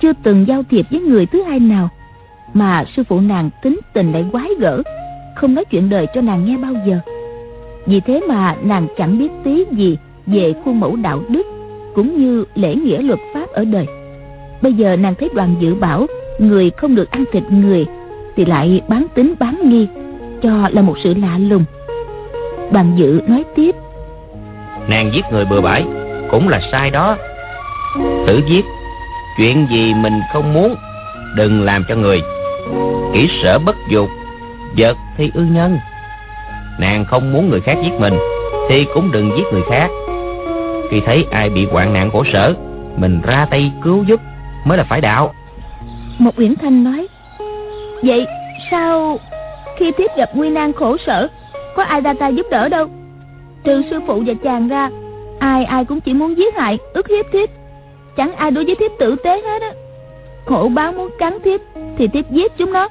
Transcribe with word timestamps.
chưa 0.00 0.12
từng 0.22 0.44
giao 0.48 0.62
thiệp 0.70 0.86
với 0.90 1.00
người 1.00 1.26
thứ 1.26 1.42
hai 1.42 1.60
nào. 1.60 1.88
Mà 2.54 2.84
sư 2.96 3.02
phụ 3.08 3.20
nàng 3.20 3.50
tính 3.62 3.80
tình 3.92 4.12
lại 4.12 4.24
quái 4.32 4.48
gở 4.58 4.82
không 5.36 5.54
nói 5.54 5.64
chuyện 5.64 5.88
đời 5.88 6.06
cho 6.14 6.20
nàng 6.20 6.44
nghe 6.44 6.56
bao 6.56 6.72
giờ. 6.86 6.98
Vì 7.86 8.00
thế 8.00 8.20
mà 8.28 8.56
nàng 8.62 8.86
chẳng 8.98 9.18
biết 9.18 9.28
tí 9.44 9.64
gì 9.70 9.98
về 10.26 10.54
khuôn 10.64 10.80
mẫu 10.80 10.96
đạo 10.96 11.20
đức, 11.28 11.46
cũng 11.94 12.18
như 12.18 12.44
lễ 12.54 12.74
nghĩa 12.74 13.02
luật 13.02 13.18
pháp 13.34 13.52
ở 13.52 13.64
đời. 13.64 13.86
Bây 14.62 14.72
giờ 14.72 14.96
nàng 14.96 15.14
thấy 15.14 15.28
đoàn 15.34 15.54
dự 15.60 15.74
bảo, 15.74 16.06
người 16.38 16.70
không 16.70 16.94
được 16.94 17.10
ăn 17.10 17.24
thịt 17.32 17.42
người, 17.50 17.86
thì 18.36 18.44
lại 18.44 18.80
bán 18.88 19.06
tính 19.14 19.34
bán 19.38 19.60
nghi, 19.64 19.86
cho 20.42 20.68
là 20.72 20.82
một 20.82 20.94
sự 21.04 21.14
lạ 21.14 21.38
lùng. 21.38 21.64
Đoàn 22.72 22.92
dự 22.96 23.20
nói 23.28 23.44
tiếp. 23.56 23.74
Nàng 24.88 25.10
giết 25.14 25.24
người 25.32 25.44
bừa 25.44 25.60
bãi, 25.60 25.84
cũng 26.30 26.48
là 26.48 26.60
sai 26.72 26.90
đó. 26.90 27.16
Tử 28.26 28.40
giết, 28.48 28.64
chuyện 29.38 29.66
gì 29.70 29.94
mình 29.94 30.20
không 30.32 30.54
muốn, 30.54 30.74
đừng 31.36 31.62
làm 31.62 31.84
cho 31.88 31.96
người. 31.96 32.20
Kỹ 33.14 33.28
sở 33.42 33.58
bất 33.58 33.76
dục, 33.90 34.08
vật 34.76 34.96
thì 35.16 35.30
ư 35.34 35.42
nhân. 35.42 35.78
Nàng 36.80 37.04
không 37.04 37.32
muốn 37.32 37.50
người 37.50 37.60
khác 37.60 37.76
giết 37.84 37.92
mình, 38.00 38.14
Thì 38.68 38.86
cũng 38.94 39.12
đừng 39.12 39.30
giết 39.36 39.44
người 39.52 39.62
khác. 39.70 39.88
Khi 40.90 41.00
thấy 41.00 41.26
ai 41.30 41.50
bị 41.50 41.66
hoạn 41.66 41.92
nạn 41.92 42.10
khổ 42.10 42.24
sở, 42.32 42.54
Mình 42.96 43.20
ra 43.26 43.46
tay 43.50 43.72
cứu 43.82 44.04
giúp 44.04 44.20
Mới 44.64 44.78
là 44.78 44.84
phải 44.84 45.00
đạo. 45.00 45.34
Một 46.18 46.38
Uyển 46.38 46.54
Thanh 46.56 46.84
nói, 46.84 47.08
Vậy 48.02 48.26
sao 48.70 49.18
khi 49.76 49.92
tiếp 49.92 50.10
gặp 50.16 50.30
nguy 50.34 50.50
nan 50.50 50.72
khổ 50.72 50.96
sở, 51.06 51.28
Có 51.76 51.82
ai 51.82 52.00
ra 52.00 52.14
tay 52.14 52.34
giúp 52.34 52.46
đỡ 52.50 52.68
đâu? 52.68 52.86
Trừ 53.64 53.82
sư 53.90 54.00
phụ 54.06 54.22
và 54.26 54.34
chàng 54.42 54.68
ra, 54.68 54.90
Ai 55.38 55.64
ai 55.64 55.84
cũng 55.84 56.00
chỉ 56.00 56.14
muốn 56.14 56.36
giết 56.36 56.54
hại, 56.54 56.78
ức 56.92 57.08
hiếp 57.08 57.26
thiếp. 57.32 57.48
Chẳng 58.16 58.32
ai 58.36 58.50
đối 58.50 58.64
với 58.64 58.74
thiếp 58.74 58.90
tử 58.98 59.16
tế 59.16 59.40
hết 59.40 59.62
á. 59.62 59.72
Hổ 60.46 60.68
báo 60.68 60.92
muốn 60.92 61.10
cắn 61.18 61.38
thiếp, 61.44 61.60
Thì 61.98 62.08
thiếp 62.08 62.30
giết 62.30 62.52
chúng 62.56 62.72
nó. 62.72 62.88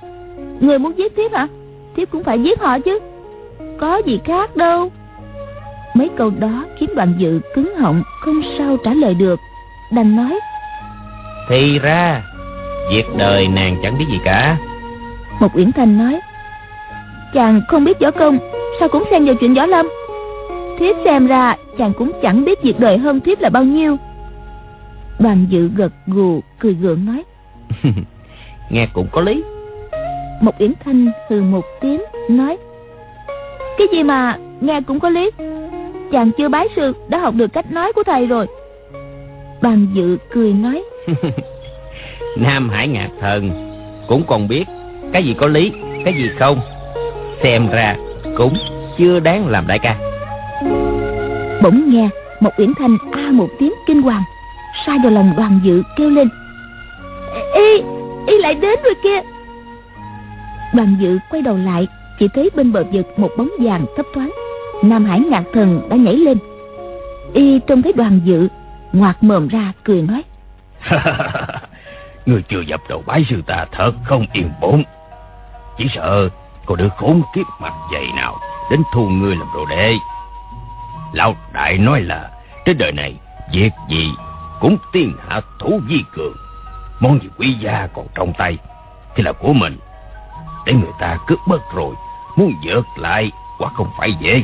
Người 0.59 0.79
muốn 0.79 0.97
giết 0.97 1.15
thiếp 1.15 1.33
hả? 1.33 1.47
Thiếp 1.95 2.11
cũng 2.11 2.23
phải 2.23 2.39
giết 2.39 2.59
họ 2.59 2.79
chứ. 2.79 2.99
Có 3.79 3.97
gì 4.05 4.19
khác 4.23 4.55
đâu 4.55 4.91
mấy 5.95 6.09
câu 6.17 6.31
đó 6.39 6.65
khiến 6.79 6.89
đoàn 6.95 7.13
dự 7.17 7.41
cứng 7.55 7.75
họng 7.75 8.03
không 8.19 8.41
sao 8.57 8.77
trả 8.83 8.93
lời 8.93 9.13
được. 9.13 9.39
Đành 9.91 10.15
nói 10.15 10.39
thì 11.49 11.79
ra 11.79 12.23
việc 12.89 13.03
đời 13.17 13.47
nàng 13.47 13.77
chẳng 13.83 13.97
biết 13.97 14.05
gì 14.11 14.19
cả. 14.25 14.57
Một 15.39 15.55
uyển 15.55 15.71
thanh 15.71 15.97
nói 15.97 16.19
chàng 17.33 17.61
không 17.67 17.83
biết 17.83 17.99
võ 17.99 18.11
công 18.11 18.37
sao 18.79 18.89
cũng 18.89 19.03
xen 19.11 19.25
vào 19.25 19.35
chuyện 19.39 19.53
võ 19.53 19.65
lâm? 19.65 19.89
Thiếp 20.79 20.95
xem 21.05 21.27
ra 21.27 21.55
chàng 21.77 21.93
cũng 21.97 22.11
chẳng 22.21 22.45
biết 22.45 22.61
việc 22.63 22.79
đời 22.79 22.97
hơn 22.97 23.19
thiếp 23.19 23.41
là 23.41 23.49
bao 23.49 23.63
nhiêu. 23.63 23.97
Đoàn 25.19 25.45
dự 25.49 25.69
gật 25.75 25.93
gù 26.07 26.41
cười 26.59 26.73
gượng 26.73 27.05
nói 27.05 27.23
nghe 28.69 28.87
cũng 28.93 29.07
có 29.11 29.21
lý. 29.21 29.43
Một 30.41 30.55
uyển 30.59 30.73
thanh 30.85 31.11
hừ 31.29 31.41
một 31.41 31.65
tiếng 31.81 32.01
nói 32.29 32.57
cái 33.77 33.87
gì 33.91 34.03
mà 34.03 34.37
nghe 34.61 34.81
cũng 34.81 34.99
có 34.99 35.09
lý 35.09 35.31
Chàng 36.15 36.31
chưa 36.31 36.49
bái 36.49 36.67
sư 36.75 36.93
đã 37.07 37.19
học 37.19 37.33
được 37.37 37.53
cách 37.53 37.71
nói 37.71 37.93
của 37.93 38.03
thầy 38.03 38.25
rồi. 38.25 38.47
Đoàn 39.61 39.87
dự 39.93 40.17
cười 40.33 40.53
nói 40.53 40.83
Nam 42.37 42.69
Hải 42.69 42.87
Ngạc 42.87 43.09
Thần 43.21 43.51
Cũng 44.07 44.23
còn 44.27 44.47
biết 44.47 44.65
Cái 45.13 45.23
gì 45.23 45.35
có 45.39 45.47
lý 45.47 45.71
Cái 46.05 46.13
gì 46.13 46.29
không. 46.39 46.59
Xem 47.43 47.69
ra 47.69 47.95
cũng 48.37 48.53
chưa 48.97 49.19
đáng 49.19 49.47
làm 49.47 49.67
đại 49.67 49.79
ca. 49.79 49.95
Bỗng 51.63 51.89
nghe 51.89 52.09
một 52.39 52.51
uyển 52.57 52.73
thanh 52.79 52.97
a 53.11 53.31
một 53.31 53.47
tiếng 53.59 53.73
kinh 53.87 54.01
hoàng 54.01 54.23
Sai 54.85 54.97
vào 55.03 55.11
lòng 55.11 55.33
đoàn 55.37 55.59
dự 55.63 55.83
kêu 55.97 56.09
lên 56.09 56.29
Y, 57.55 57.83
y 58.27 58.37
lại 58.37 58.55
đến 58.55 58.79
rồi 58.83 58.95
kia 59.03 59.21
Đoàn 60.73 60.95
dự 60.99 61.17
quay 61.29 61.41
đầu 61.41 61.57
lại 61.57 61.87
Chỉ 62.19 62.27
thấy 62.33 62.49
bên 62.55 62.71
bờ 62.71 62.83
vực 62.91 63.19
một 63.19 63.29
bóng 63.37 63.49
vàng 63.59 63.85
thấp 63.97 64.05
thoáng 64.13 64.31
Nam 64.89 65.05
Hải 65.05 65.19
ngạc 65.19 65.43
thần 65.53 65.89
đã 65.89 65.95
nhảy 65.95 66.15
lên. 66.15 66.37
Y 67.33 67.59
trông 67.59 67.81
thấy 67.81 67.93
đoàn 67.93 68.19
dự, 68.23 68.47
Ngoạc 68.93 69.23
mồm 69.23 69.47
ra 69.47 69.71
cười 69.83 70.01
nói. 70.01 70.23
Người 72.25 72.43
chưa 72.49 72.61
dập 72.61 72.81
đầu 72.89 73.03
bái 73.05 73.25
sư 73.29 73.41
ta 73.47 73.65
thật 73.71 73.91
không 74.05 74.25
yên 74.33 74.51
bốn 74.61 74.83
Chỉ 75.77 75.87
sợ 75.95 76.29
có 76.65 76.75
đứa 76.75 76.89
khốn 76.97 77.21
kiếp 77.35 77.45
mặt 77.59 77.73
dày 77.93 78.05
nào 78.15 78.37
Đến 78.71 78.81
thu 78.93 79.09
ngươi 79.09 79.35
làm 79.35 79.47
đồ 79.53 79.65
đệ. 79.65 79.93
Lão 81.13 81.35
đại 81.53 81.77
nói 81.77 82.01
là, 82.01 82.29
Trên 82.65 82.77
đời 82.77 82.91
này, 82.91 83.15
Việc 83.53 83.71
gì 83.89 84.11
cũng 84.59 84.77
tiên 84.93 85.13
hạ 85.27 85.41
thủ 85.59 85.79
di 85.89 86.03
cường. 86.13 86.35
Món 86.99 87.19
gì 87.21 87.29
quý 87.37 87.53
gia 87.53 87.87
còn 87.87 88.07
trong 88.15 88.33
tay, 88.37 88.57
Thì 89.15 89.23
là 89.23 89.31
của 89.31 89.53
mình. 89.53 89.77
Để 90.65 90.73
người 90.73 90.91
ta 90.99 91.17
cướp 91.27 91.39
mất 91.47 91.59
rồi, 91.75 91.95
Muốn 92.35 92.53
vượt 92.63 92.85
lại, 92.97 93.31
quả 93.57 93.69
không 93.69 93.89
phải 93.97 94.13
dễ. 94.19 94.43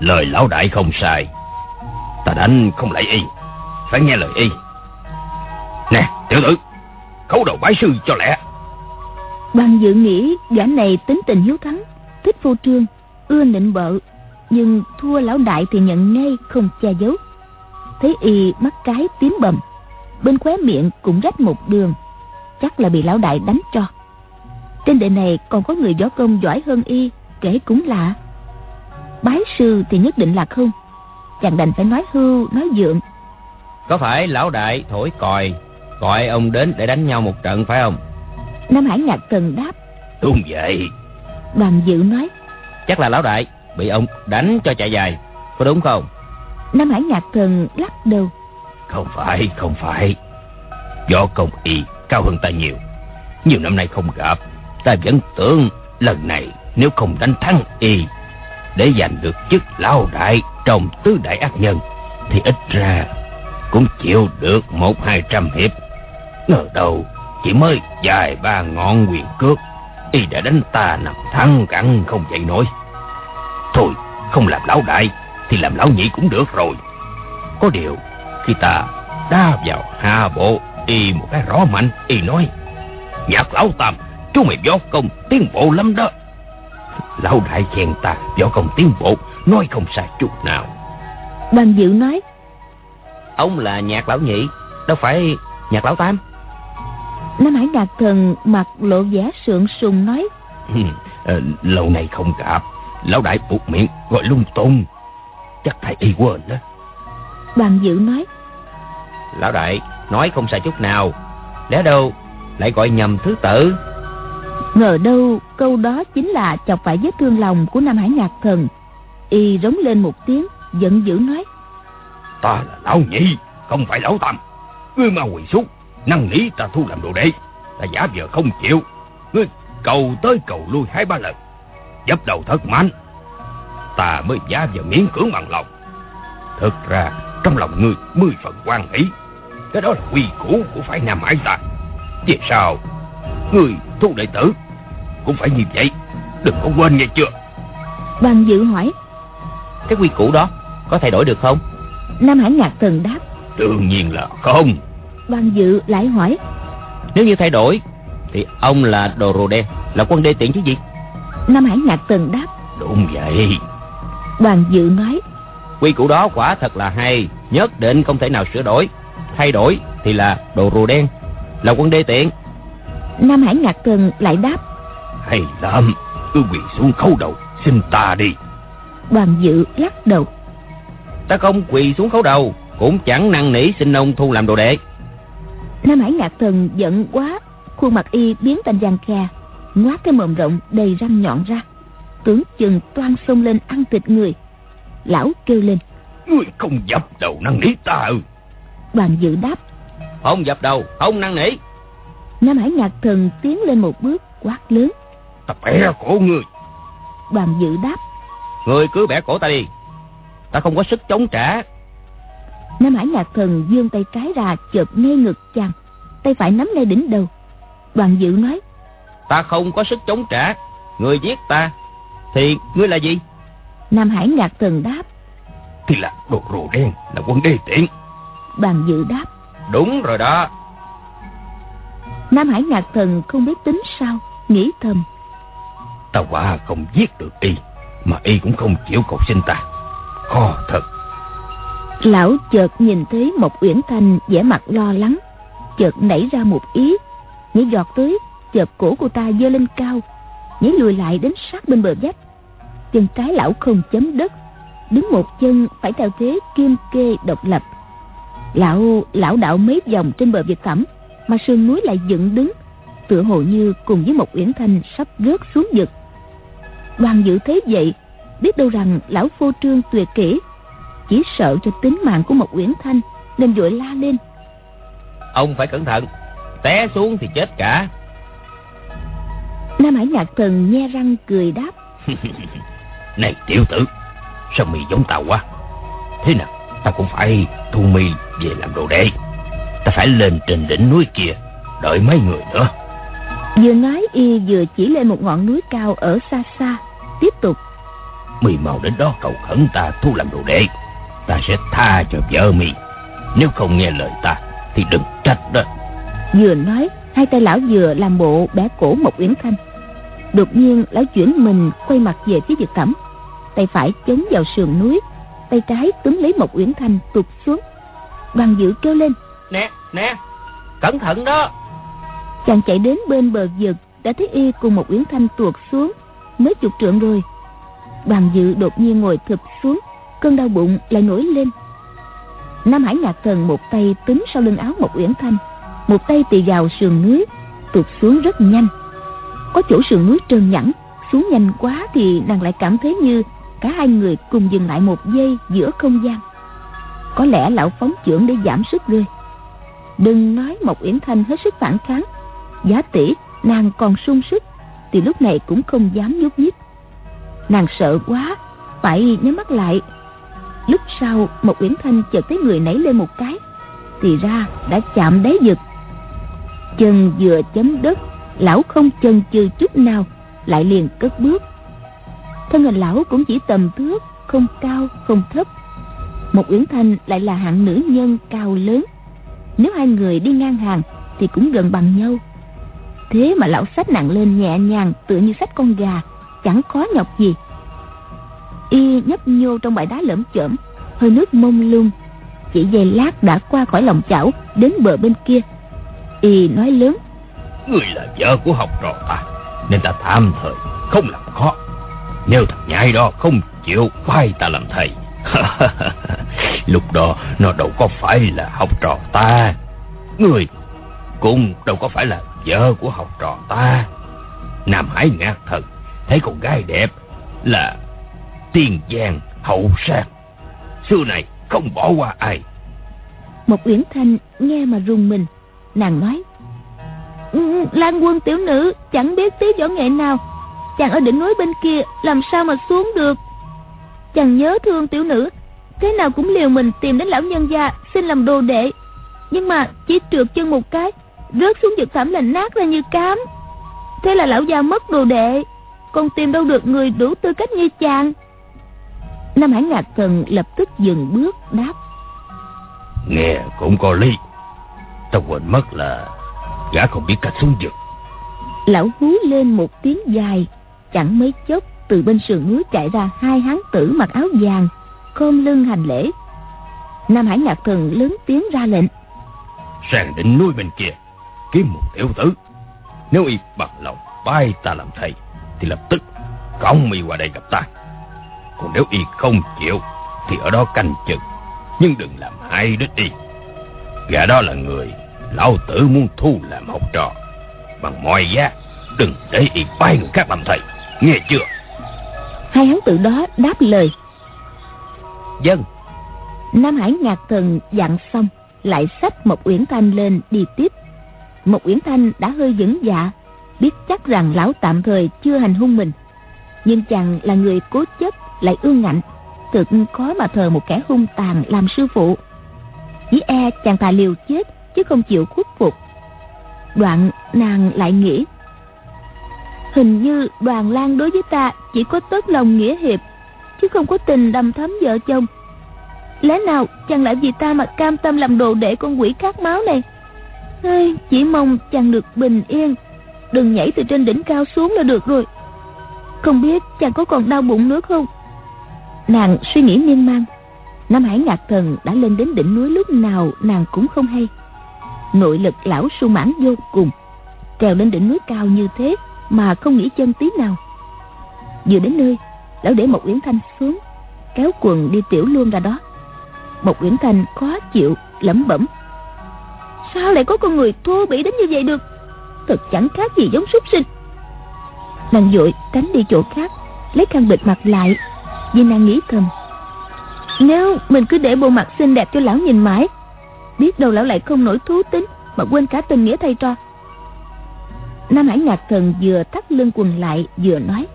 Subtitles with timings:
[0.00, 1.28] Lời lão đại không sai.
[2.26, 3.22] Ta đánh không lại y.
[3.90, 4.50] Phải nghe lời y.
[5.92, 6.56] Nè, tiểu tử,
[7.28, 8.38] Khấu đầu bái sư cho lẹ.
[9.54, 11.82] Đoàn dự nghĩ gã này tính tình hiếu thắng,
[12.24, 12.86] Thích phô trương,
[13.28, 13.92] Ưa nịnh bợ,
[14.50, 17.12] Nhưng thua lão đại thì nhận ngay không che giấu.
[18.00, 19.60] Thấy y mắt cái tím bầm,
[20.22, 21.94] Bên khóe miệng cũng rách một đường,
[22.62, 23.86] Chắc là bị lão đại đánh cho.
[24.86, 28.14] Trên đời này còn có người võ công giỏi hơn y, Kể cũng lạ.
[29.22, 30.70] Bái sư thì nhất định là không.
[31.42, 33.00] Chàng đành phải nói hưu nói dượng.
[33.88, 35.54] Có phải lão đại thổi còi
[36.00, 37.96] Gọi ông đến để đánh nhau một trận phải không?
[38.70, 39.72] Nam Hải Nhạc Cần đáp.
[40.22, 40.82] Đúng vậy.
[41.54, 42.28] Đoàn dự nói.
[42.86, 45.18] Chắc là lão đại Bị ông đánh cho chạy dài
[45.58, 46.06] Có đúng không?
[46.72, 48.30] Nam Hải Nhạc Thần lắc đầu.
[48.88, 50.16] Không phải không phải.
[51.08, 52.76] Do công y cao hơn ta nhiều.
[53.44, 54.38] Nhiều năm nay không gặp
[54.84, 58.06] Ta vẫn tưởng lần này Nếu không đánh thắng y
[58.78, 61.78] để giành được chức lão đại Trong tứ đại ác nhân,
[62.30, 63.04] Thì ít ra
[63.70, 65.70] Cũng chịu được một hai trăm hiệp.
[66.48, 67.06] Ngờ đâu
[67.44, 69.58] Chỉ mới dài ba ngọn quyền cước,
[70.12, 72.64] Y đã đánh ta nằm thắng cẳng không dậy nổi.
[73.74, 73.92] Thôi,
[74.32, 75.10] không làm lão đại
[75.48, 76.74] Thì làm lão nhị cũng được rồi.
[77.60, 77.96] Có điều,
[78.44, 78.84] Khi ta
[79.30, 82.48] đa vào hạ bộ, Y một cái rõ mạnh, Y nói,
[83.28, 83.96] Nhạc lão tam,
[84.34, 86.10] Chú mày võ công tiến bộ lắm đó.
[87.22, 89.14] Lão đại khen ta võ công tiến bộ
[89.46, 90.66] Nói không sai chút nào.
[91.52, 92.20] Đoàn dự nói
[93.36, 94.46] Ông là nhạc lão nhị
[94.88, 95.36] Đâu phải
[95.70, 96.18] nhạc lão tam.
[97.38, 100.28] Nam Hải Đạt Thần mặt lộ vẻ sượng sùng nói
[101.24, 102.62] ờ, Lâu này không gặp.
[103.04, 104.84] Lão đại buộc miệng gọi lung tung.
[105.64, 106.56] Chắc thầy y quên đó.
[107.56, 108.24] Đoàn dự nói
[109.38, 111.12] Lão đại nói không sai chút nào.
[111.68, 112.12] Lẽ đâu
[112.58, 113.74] lại gọi nhầm thứ tự
[114.78, 118.30] Ngờ đâu, câu đó chính là chọc phải vết thương lòng của Nam Hải Nhạc
[118.42, 118.68] Thần.
[119.28, 121.44] Y rống lên một tiếng, Giận dữ nói.
[122.42, 123.36] Ta là lão nhị,
[123.68, 124.38] Không phải lão tam.
[124.96, 125.64] Ngươi mau quỳ xuống,
[126.06, 127.32] Năng lý ta thu làm đồ đệ,
[127.80, 128.82] Ta giả vờ không chịu.
[129.32, 129.46] Ngươi
[129.82, 131.34] cầu tới cầu lui hai ba lần
[132.08, 132.90] dấp đầu thật mạnh
[133.96, 135.66] Ta mới giả vờ miễn cưỡng bằng lòng.
[136.60, 137.12] Thực ra,
[137.44, 139.06] trong lòng ngươi mười phần quan hỷ.
[139.72, 141.58] Cái đó là quy củ của phải Nam Hải ta.
[142.26, 142.78] Vì sao
[143.52, 144.52] Ngươi thu đệ tử
[145.28, 145.90] cũng phải như vậy.
[146.44, 147.30] Đừng có quên nghe chưa?
[148.20, 148.92] Đoàn dự hỏi
[149.88, 150.48] Cái quy củ đó
[150.90, 151.58] có thay đổi được không?
[152.20, 153.18] Nam Hải Nhạc Thần đáp
[153.56, 154.76] Đương nhiên là không.
[155.28, 156.38] Đoàn dự lại hỏi
[157.14, 157.80] Nếu như thay đổi
[158.32, 159.64] Thì ông là đồ rồ đen
[159.94, 160.76] Là quân đê tiện chứ gì?
[161.48, 162.46] Nam Hải Nhạc Thần đáp
[162.80, 163.48] Đúng vậy.
[164.40, 165.20] Đoàn dự nói
[165.80, 168.88] Quy củ đó quả thật là hay Nhất định không thể nào sửa đổi.
[169.36, 171.06] Thay đổi thì là đồ rùa đen
[171.62, 172.30] Là quân đê tiện
[173.18, 174.56] Nam Hải Nhạc Thần lại đáp
[175.28, 175.94] Hay lắm
[176.34, 177.34] Cứ quỳ xuống khấu đầu
[177.64, 178.34] Xin ta đi.
[179.10, 180.26] Đoàn dự lắc đầu.
[181.28, 184.56] Ta không quỳ xuống khấu đầu Cũng chẳng năn nỉ xin ông thu làm đồ
[184.56, 184.76] đệ.
[185.84, 187.38] Nam Hải Nhạc Thần giận quá
[187.76, 189.28] Khuôn mặt y biến thành vàng khe
[189.74, 191.60] Ngoát cái mồm rộng đầy răng nhọn ra.
[192.24, 194.34] Tưởng chừng toan xông lên ăn thịt người.
[195.04, 195.78] Lão kêu lên.
[196.26, 198.18] Ngươi không dập đầu năn nỉ ta ư?
[198.94, 199.58] Đoàn dự đáp.
[200.22, 201.50] Không dập đầu Không năn nỉ.
[202.40, 204.92] Nam Hải Nhạc Thần tiến lên một bước quát lớn
[205.48, 206.42] Ta bẻ cổ ngươi
[207.32, 207.96] Đoàn dự đáp
[208.66, 209.66] Người cứ bẻ cổ ta đi.
[210.52, 211.62] Ta không có sức chống trả.
[212.80, 215.72] Nam Hải Nhạc Thần dương tay trái ra chợp ngay ngực chàng
[216.22, 217.26] Tay phải nắm ngay đỉnh đầu.
[217.94, 218.60] Đoàn dự nói
[219.28, 220.54] Ta không có sức chống trả.
[220.98, 221.70] Người giết ta
[222.34, 223.18] Thì ngươi là gì?
[223.90, 225.02] Nam Hải Nhạc Thần đáp
[225.86, 227.86] Thì là đồ rồ đen Là quân đê tiện.
[228.58, 229.24] Đoàn dự đáp
[229.72, 230.48] Đúng rồi đó.
[232.30, 234.18] Nam Hải Nhạc Thần không biết tính sao
[234.48, 235.04] Nghĩ thầm
[236.12, 237.54] Ta quả không giết được y,
[238.04, 239.62] Mà y cũng không chịu cầu xin ta.
[240.28, 240.80] Khó thật.
[242.02, 245.18] Lão chợt nhìn thấy một Uyển Thanh vẻ mặt lo lắng.
[245.78, 246.96] Chợt nảy ra một ý,
[247.54, 248.18] Nhảy giọt tới,
[248.52, 250.00] Chợp cổ cô ta dơ lên cao,
[250.60, 252.16] Nhảy lùi lại đến sát bên bờ vách
[252.92, 254.32] Chân trái lão không chấm đất,
[254.90, 257.62] Đứng một chân phải theo thế kim kê độc lập.
[258.54, 260.84] Lão lão đạo mấy vòng trên bờ vực thẳm,
[261.28, 262.52] Mà sườn núi lại dựng đứng,
[263.08, 265.90] Tựa hồ như cùng với một Uyển Thanh sắp rớt xuống vực.
[266.98, 267.94] Đoàn dự thế vậy
[268.40, 270.40] Biết đâu rằng lão phô trương tuyệt kỹ
[271.08, 273.00] chỉ sợ cho tính mạng của một uyển thanh
[273.38, 274.16] nên vội la lên.
[275.34, 276.06] Ông phải cẩn thận
[276.62, 277.88] té xuống thì chết cả.
[279.78, 281.70] Nam hải nhạc thần nhe răng cười đáp.
[283.16, 283.84] Này tiểu tử
[284.56, 285.44] sao mì giống tao quá?
[286.24, 286.48] Thế nào
[286.84, 288.04] ta cũng phải thu mì
[288.42, 289.10] về làm đồ đệ.
[289.84, 291.36] Ta phải lên trên đỉnh núi kia
[291.82, 292.68] đợi mấy người nữa.
[293.56, 296.76] Vừa nói y vừa chỉ lên một ngọn núi cao ở xa xa
[297.20, 297.56] tiếp tục.
[298.40, 300.66] Mì mau đến đó cầu khẩn ta thu làm đồ đệ.
[301.26, 302.72] Ta sẽ tha cho vợ mi
[303.36, 304.40] nếu không nghe lời ta
[304.74, 305.62] thì đừng trách đó.
[306.34, 309.54] Vừa nói hai tay lão vừa làm bộ bẻ cổ một uyển thanh
[310.32, 312.92] đột nhiên lão chuyển mình quay mặt về phía vực thẳm
[313.54, 315.00] tay phải chống vào sườn núi
[315.50, 317.60] tay trái túm lấy một uyển thanh tụt xuống.
[318.34, 319.12] Đoàn dự kêu lên.
[319.50, 320.14] Nè nè
[320.80, 321.50] cẩn thận đó.
[322.46, 325.92] Chàng chạy đến bên bờ vực đã thấy y cùng một uyển thanh tuột xuống
[326.38, 327.22] mới chục trượng rồi.
[328.06, 329.80] Đoàn dự đột nhiên ngồi thụp xuống,
[330.20, 331.50] cơn đau bụng lại nổi lên.
[332.64, 335.36] Nam hải nhạc thần một tay túm sau lưng áo một uyển thanh,
[335.86, 337.24] một tay tì vào sườn núi,
[337.72, 338.68] tụt xuống rất nhanh.
[339.54, 340.72] Có chỗ sườn núi trơn nhẵn,
[341.12, 343.22] xuống nhanh quá thì nàng lại cảm thấy như
[343.60, 346.20] cả hai người cùng dừng lại một giây giữa không gian.
[347.16, 349.04] Có lẽ lão phóng trưởng để giảm sức rơi
[349.98, 352.04] đừng nói một uyển thanh hết sức phản kháng
[352.64, 354.42] giá tỷ nàng còn sung sức
[354.92, 356.54] thì lúc này cũng không dám nhúc nhích.
[357.48, 358.36] Nàng sợ quá,
[358.82, 359.80] phải nhắm mắt lại.
[360.66, 363.38] Lúc sau một uyển thanh chợt thấy người nảy lên một cái,
[364.02, 365.58] thì ra đã chạm đáy vực.
[366.78, 367.98] Chân vừa chấm đất,
[368.38, 370.04] lão không chân chừ chút nào,
[370.46, 371.42] lại liền cất bước.
[372.50, 375.46] Thân hình lão cũng chỉ tầm thước, không cao, không thấp.
[376.32, 378.84] Một uyển thanh lại là hạng nữ nhân cao lớn.
[379.58, 380.82] Nếu hai người đi ngang hàng
[381.18, 382.16] thì cũng gần bằng nhau
[383.10, 386.00] thế mà lão xách nặng lên nhẹ nhàng tựa như xách con gà,
[386.44, 387.34] chẳng khó nhọc gì.
[388.70, 390.56] Y nhấp nhô trong bãi đá lởm chởm,
[390.96, 391.90] hơi nước mông lung,
[392.52, 395.40] chỉ giây lát đã qua khỏi lòng chảo, đến bờ bên kia.
[396.20, 396.96] Y nói lớn,
[397.66, 399.22] người là vợ của học trò ta,
[399.70, 400.52] nên ta tạm thời
[400.90, 401.54] không làm khó.
[402.26, 404.90] Nếu thằng nhãi đó không chịu vai ta làm thầy,
[406.66, 409.54] lúc đó nó đâu có phải là học trò ta.
[410.18, 410.48] Người
[411.20, 413.84] cũng đâu có phải là vợ của học trò ta.
[414.66, 415.60] Nam hải ngạc thật,
[416.08, 416.92] thấy con gái đẹp
[417.44, 417.76] là
[418.52, 420.06] tiên giang hậu sang.
[420.90, 422.42] Xưa này không bỏ qua ai.
[423.46, 425.26] Một uyển thanh nghe mà rùng mình.
[425.74, 426.22] Nàng nói
[427.32, 430.16] ừ, lan quân tiểu nữ, chẳng biết tí võ nghệ nào.
[430.78, 433.18] Chàng ở đỉnh núi bên kia, làm sao mà xuống được?
[434.14, 435.30] Chàng nhớ thương tiểu nữ,
[435.80, 438.70] thế nào cũng liều mình tìm đến lão nhân gia xin làm đồ đệ.
[439.30, 440.92] Nhưng mà chỉ trượt chân một cái
[441.32, 443.18] rớt xuống vực thẳm là nát ra như cám.
[444.02, 445.42] Thế là lão gia mất đồ đệ
[445.92, 448.12] còn tìm đâu được người đủ tư cách như chàng.
[449.36, 451.72] Nam Hải Ngạc Thần lập tức dừng bước đáp.
[453.08, 454.10] Nghe cũng có lý.
[455.12, 456.08] Tao quên mất là
[456.74, 457.72] Gã không biết cách xuống vực.
[458.66, 460.46] Lão hú lên một tiếng dài
[460.92, 464.68] Chẳng mấy chốc Từ bên sườn núi chạy ra hai hán tử mặc áo vàng
[465.14, 466.10] Khom lưng hành lễ.
[467.08, 468.84] Nam Hải Ngạc Thần lớn tiếng ra lệnh.
[469.92, 470.94] Sang đỉnh núi bên kia
[471.52, 472.32] Kiếm một tiểu tử.
[473.10, 475.14] Nếu y bằng lòng bay ta làm thầy
[475.60, 476.02] Thì lập tức
[476.60, 477.62] cõng mi qua đây gặp ta.
[478.58, 479.80] Còn nếu y không chịu
[480.28, 481.20] Thì ở đó canh chừng
[481.80, 483.10] Nhưng đừng làm hại đến y.
[484.08, 484.92] Gã đó là người
[485.32, 487.12] Lão tử muốn thu làm học trò.
[487.82, 488.50] Bằng mọi giá
[488.98, 490.58] Đừng để y bay người khác làm thầy.
[491.00, 491.44] Nghe chưa?
[492.50, 493.90] Hai hắn tự đó đáp lời.
[495.42, 495.62] Dân
[496.52, 498.28] Nam Hải ngạc thần dặn xong
[498.62, 500.72] Lại xách một uyển thanh lên đi tiếp
[501.44, 503.10] một uyển thanh đã hơi vững dạ
[503.60, 505.92] Biết chắc rằng lão tạm thời chưa hành hung mình.
[506.64, 509.00] Nhưng chàng là người cố chấp, lại ương ngạnh
[509.52, 512.16] thực khó mà thờ một kẻ hung tàn làm sư phụ.
[513.10, 515.74] Chỉ e chàng thà liều chết, chứ không chịu khuất phục.
[516.74, 518.24] Đoạn nàng lại nghĩ,
[519.74, 523.00] hình như đoàn lan đối với ta chỉ có tốt lòng nghĩa hiệp,
[523.60, 525.26] chứ không có tình đầm thấm vợ chồng.
[526.20, 529.40] Lẽ nào chàng lại vì ta mà cam tâm làm đồ để con quỷ khát
[529.40, 529.82] máu này?
[531.10, 532.74] Chỉ mong chàng được bình yên
[533.32, 535.26] đừng nhảy từ trên đỉnh cao xuống là được rồi
[536.22, 538.06] không biết chàng có còn đau bụng nữa không
[539.08, 540.24] nàng suy nghĩ miên man
[540.88, 544.28] Nam Hải Ngạc Thần đã lên đến đỉnh núi lúc nào nàng cũng không hay.
[545.14, 546.90] Nội lực lão su mãn vô cùng.
[547.60, 548.96] Trèo lên đỉnh núi cao như thế
[549.30, 550.56] mà không nghĩ chân tí nào.
[551.64, 552.16] Vừa đến nơi,
[552.62, 553.78] lão để một Uyển Thanh xuống,
[554.34, 555.78] kéo quần đi tiểu luôn ra đó.
[556.62, 558.66] Một Uyển Thanh khó chịu, lẩm bẩm.
[559.94, 561.80] Sao lại có con người thô bỉ đến như vậy được?
[562.48, 563.82] Thật chẳng khác gì giống súc sinh.
[565.12, 566.50] Nàng dội tránh đi chỗ khác,
[566.94, 567.96] lấy khăn bịt mặt lại,
[568.54, 569.28] vì nàng nghĩ thầm
[570.40, 572.88] nếu mình cứ để bộ mặt xinh đẹp cho lão nhìn mãi
[573.58, 576.54] Biết đâu lão lại không nổi thú tính Mà quên cả tình nghĩa thay cho.
[578.10, 580.86] Nam Hải Ngạc Thần vừa thắt lưng quần lại vừa nói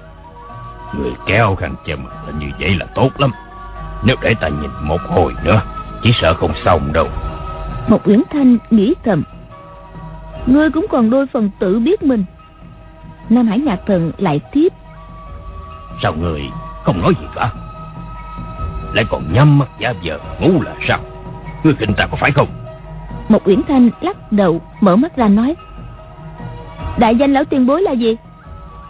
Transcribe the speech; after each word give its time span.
Người 0.93 1.11
kéo 1.25 1.55
khăn 1.55 1.75
che 1.85 1.95
mặt 1.95 2.11
là 2.27 2.33
như 2.39 2.47
vậy 2.59 2.75
là 2.79 2.85
tốt 2.95 3.09
lắm 3.17 3.31
Nếu 4.03 4.15
để 4.21 4.33
ta 4.41 4.47
nhìn 4.47 4.69
một 4.81 5.01
hồi 5.07 5.33
nữa 5.43 5.61
Chỉ 6.03 6.11
sợ 6.21 6.33
không 6.33 6.53
xong 6.65 6.93
đâu 6.93 7.07
một 7.87 8.07
Uyển 8.07 8.21
Thanh 8.29 8.57
nghĩ 8.69 8.93
thầm 9.03 9.23
Ngươi 10.45 10.71
cũng 10.71 10.85
còn 10.89 11.09
đôi 11.09 11.27
phần 11.27 11.49
tự 11.59 11.79
biết 11.79 12.03
mình. 12.03 12.25
Nam 13.29 13.47
Hải 13.47 13.59
Ngạc 13.59 13.79
Thần 13.85 14.11
lại 14.17 14.41
tiếp. 14.51 14.73
Sao 16.03 16.13
người 16.19 16.41
không 16.83 17.01
nói 17.01 17.13
gì 17.19 17.25
cả? 17.35 17.51
Lại 18.93 19.05
còn 19.09 19.33
nhắm 19.33 19.59
mắt 19.59 19.69
giả 19.79 19.93
vờ 20.03 20.19
ngủ 20.39 20.61
là 20.61 20.75
sao? 20.87 20.99
Ngươi 21.63 21.73
khinh 21.75 21.93
ta 21.97 22.07
có 22.11 22.17
phải 22.21 22.31
không? 22.31 22.47
Một 23.29 23.47
Uyển 23.47 23.61
Thanh 23.67 23.89
lắc 24.01 24.31
đầu 24.31 24.61
Mở 24.81 24.95
mắt 24.95 25.15
ra 25.17 25.27
nói. 25.27 25.55
Đại 26.97 27.15
danh 27.15 27.33
lão 27.33 27.43
tiền 27.43 27.67
bối 27.67 27.81
là 27.81 27.91
gì? 27.91 28.17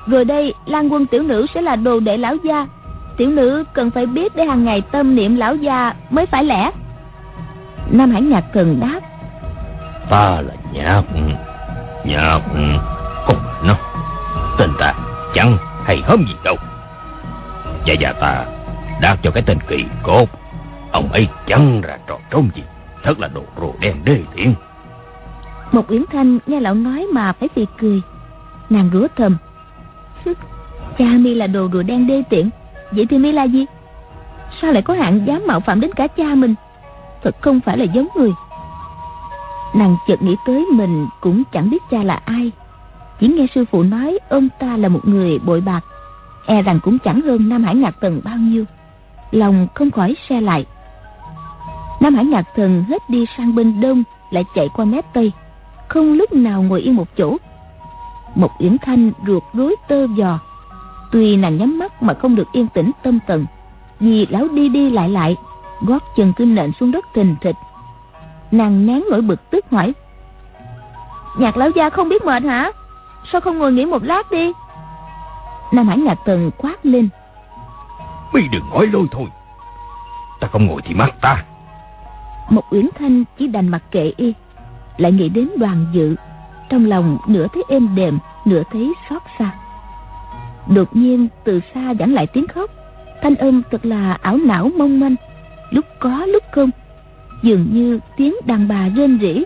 Rồi 0.08 0.26
đây 0.26 0.54
Lan 0.66 0.94
quân 0.94 1.06
tiểu 1.06 1.24
nữ 1.24 1.46
sẽ 1.54 1.62
là 1.62 1.76
đồ 1.76 2.00
đệ 2.00 2.18
lão 2.18 2.36
gia. 2.44 2.68
Tiểu 3.18 3.30
nữ 3.30 3.64
cần 3.74 3.92
phải 3.92 4.06
biết 4.06 4.36
Để 4.36 4.46
hàng 4.46 4.66
ngày 4.66 4.82
tâm 4.82 5.16
niệm 5.16 5.36
lão 5.36 5.56
gia 5.56 5.94
Mới 6.10 6.26
phải 6.26 6.44
lẽ 6.44 6.72
Nam 7.94 8.12
Hải 8.12 8.22
Nhạc 8.22 8.44
Thần 8.54 8.80
đáp. 8.80 9.00
Ta 10.10 10.42
là 10.42 10.54
Nhạc 10.72 11.04
Nhạc 12.06 12.40
Không 13.26 13.44
nó. 13.64 13.76
Tên 14.58 14.70
ta 14.80 14.94
chẳng 15.34 15.58
hay 15.84 16.02
hóm 16.06 16.26
gì 16.28 16.36
đâu. 16.44 16.56
Dạ 17.86 17.94
dạ 17.94 18.14
ta 18.14 18.46
Đạt 19.02 19.20
cho 19.24 19.32
cái 19.32 19.44
tên 19.46 19.58
kỳ 19.68 19.86
cốt. 20.04 20.30
Ông 20.92 21.12
ấy 21.12 21.28
chẳng 21.48 21.82
ra 21.82 21.98
trò 22.08 22.18
trốn 22.32 22.50
gì. 22.56 22.64
Thật 23.04 23.20
là 23.20 23.28
đồ 23.28 23.42
rồ 23.62 23.74
đen 23.80 23.96
đê 24.04 24.20
tiện. 24.36 24.54
Một 25.72 25.92
Uyển 25.92 26.04
Thanh 26.12 26.40
nghe 26.48 26.60
lão 26.60 26.74
nói 26.74 27.08
mà 27.14 27.34
phải 27.34 27.50
phì 27.56 27.66
cười. 27.78 28.02
Nàng 28.70 28.90
rủa 28.94 29.08
thầm. 29.16 29.38
Cha 30.98 31.06
mi 31.06 31.34
là 31.34 31.48
đồ 31.48 31.70
rùa 31.74 31.84
đen 31.84 32.08
đê 32.08 32.24
tiện. 32.30 32.50
Vậy 32.92 33.06
thì 33.10 33.18
mi 33.18 33.32
là 33.32 33.44
gì? 33.44 33.66
Sao 34.62 34.72
lại 34.72 34.82
có 34.82 34.94
hạng 34.94 35.28
dám 35.28 35.44
mạo 35.48 35.60
phạm 35.60 35.82
đến 35.82 35.92
cả 35.94 36.08
cha 36.08 36.36
mình 36.36 36.56
Thật 37.24 37.36
không 37.42 37.60
phải 37.60 37.78
là 37.78 37.86
giống 37.86 38.08
người. 38.16 38.34
Nàng 39.76 39.98
chợt 40.08 40.22
nghĩ 40.22 40.36
tới 40.46 40.66
mình 40.72 41.08
Cũng 41.22 41.44
chẳng 41.52 41.70
biết 41.70 41.84
cha 41.92 42.04
là 42.04 42.22
ai. 42.26 42.52
Chỉ 43.20 43.28
nghe 43.28 43.48
sư 43.56 43.66
phụ 43.72 43.84
nói 43.84 44.20
Ông 44.30 44.50
ta 44.60 44.78
là 44.78 44.90
một 44.90 45.08
người 45.08 45.40
bội 45.40 45.62
bạc 45.62 45.82
E 46.46 46.62
rằng 46.62 46.80
cũng 46.84 47.00
chẳng 47.00 47.22
hơn 47.22 47.50
Nam 47.50 47.64
Hải 47.64 47.76
Ngạc 47.76 47.96
Tần 48.00 48.22
bao 48.24 48.38
nhiêu. 48.38 48.66
Lòng 49.32 49.68
không 49.74 49.92
khỏi 49.92 50.16
xe 50.30 50.42
lại. 50.42 50.66
Nam 52.00 52.16
hải 52.16 52.26
nhạc 52.26 52.44
thần 52.56 52.84
hết 52.84 53.10
đi 53.10 53.26
sang 53.38 53.56
bên 53.56 53.82
đông, 53.82 54.04
lại 54.32 54.46
chạy 54.56 54.70
qua 54.70 54.86
mép 54.86 55.14
tây. 55.14 55.32
Không 55.88 56.14
lúc 56.14 56.34
nào 56.34 56.62
ngồi 56.62 56.82
yên 56.82 56.96
một 56.96 57.08
chỗ. 57.18 57.38
Một 58.36 58.52
yến 58.58 58.78
thanh 58.78 59.12
ruột 59.28 59.44
rối 59.54 59.76
tơ 59.88 60.08
giò 60.18 60.40
tuy 61.14 61.36
nàng 61.36 61.58
nhắm 61.58 61.80
mắt 61.80 62.04
mà 62.04 62.14
không 62.14 62.36
được 62.36 62.52
yên 62.52 62.68
tĩnh 62.68 62.92
tâm 63.04 63.20
tần 63.28 63.46
vì 64.00 64.26
lão 64.26 64.48
đi 64.48 64.70
đi 64.70 64.90
lại 64.90 65.10
lại 65.10 65.36
gót 65.86 66.04
chân 66.16 66.34
cứ 66.34 66.46
nện 66.46 66.72
xuống 66.80 66.92
đất 66.92 67.06
thình 67.14 67.36
thịch. 67.42 67.56
Nàng 68.52 68.86
nén 68.86 69.04
nỗi 69.12 69.22
bực 69.22 69.50
tức 69.50 69.66
hỏi 69.72 69.94
nhạc 71.38 71.58
lão 71.58 71.70
gia 71.70 71.90
không 71.90 72.10
biết 72.10 72.26
mệt 72.26 72.44
hả? 72.44 72.72
Sao 73.32 73.42
không 73.42 73.60
ngồi 73.60 73.74
nghỉ 73.74 73.86
một 73.86 74.04
lát 74.04 74.32
đi? 74.32 74.52
Nam 75.72 75.88
hải 75.88 75.98
nhạc 75.98 76.20
thần 76.26 76.52
quát 76.58 76.86
lên 76.86 77.10
Mi 78.34 78.48
đừng 78.52 78.70
nói 78.70 78.88
lôi 78.88 79.08
thôi. 79.12 79.26
Ta 80.40 80.48
không 80.52 80.66
ngồi 80.66 80.82
thì 80.86 80.94
mắt 80.94 81.22
ta. 81.22 81.44
Một 82.50 82.64
Uyển 82.72 82.90
Thanh 83.00 83.24
chỉ 83.38 83.48
đành 83.48 83.68
mặc 83.68 83.82
kệ 83.92 84.14
y 84.18 84.34
Lại 84.98 85.12
nghĩ 85.12 85.30
đến 85.30 85.50
đoàn 85.58 85.86
dự. 85.94 86.16
Trong 86.70 86.86
lòng 86.86 87.18
nửa 87.28 87.48
thấy 87.54 87.64
êm 87.70 87.96
đềm 87.96 88.20
Nửa 88.46 88.64
thấy 88.72 88.94
xót 89.10 89.22
xa. 89.40 89.52
Đột 90.68 90.96
nhiên 90.96 91.28
từ 91.44 91.60
xa 91.74 91.92
dẫn 91.92 92.14
lại 92.14 92.28
tiếng 92.28 92.48
khóc. 92.48 92.72
Thanh 93.22 93.36
âm 93.36 93.62
thật 93.72 93.86
là 93.86 94.18
ảo 94.22 94.38
não 94.38 94.70
mong 94.78 95.00
manh 95.00 95.16
Lúc 95.74 95.86
có 96.00 96.26
lúc 96.26 96.44
không. 96.52 96.70
Dường 97.42 97.68
như 97.72 98.00
tiếng 98.18 98.36
đàn 98.46 98.68
bà 98.68 98.88
rên 98.96 99.20
rỉ. 99.22 99.44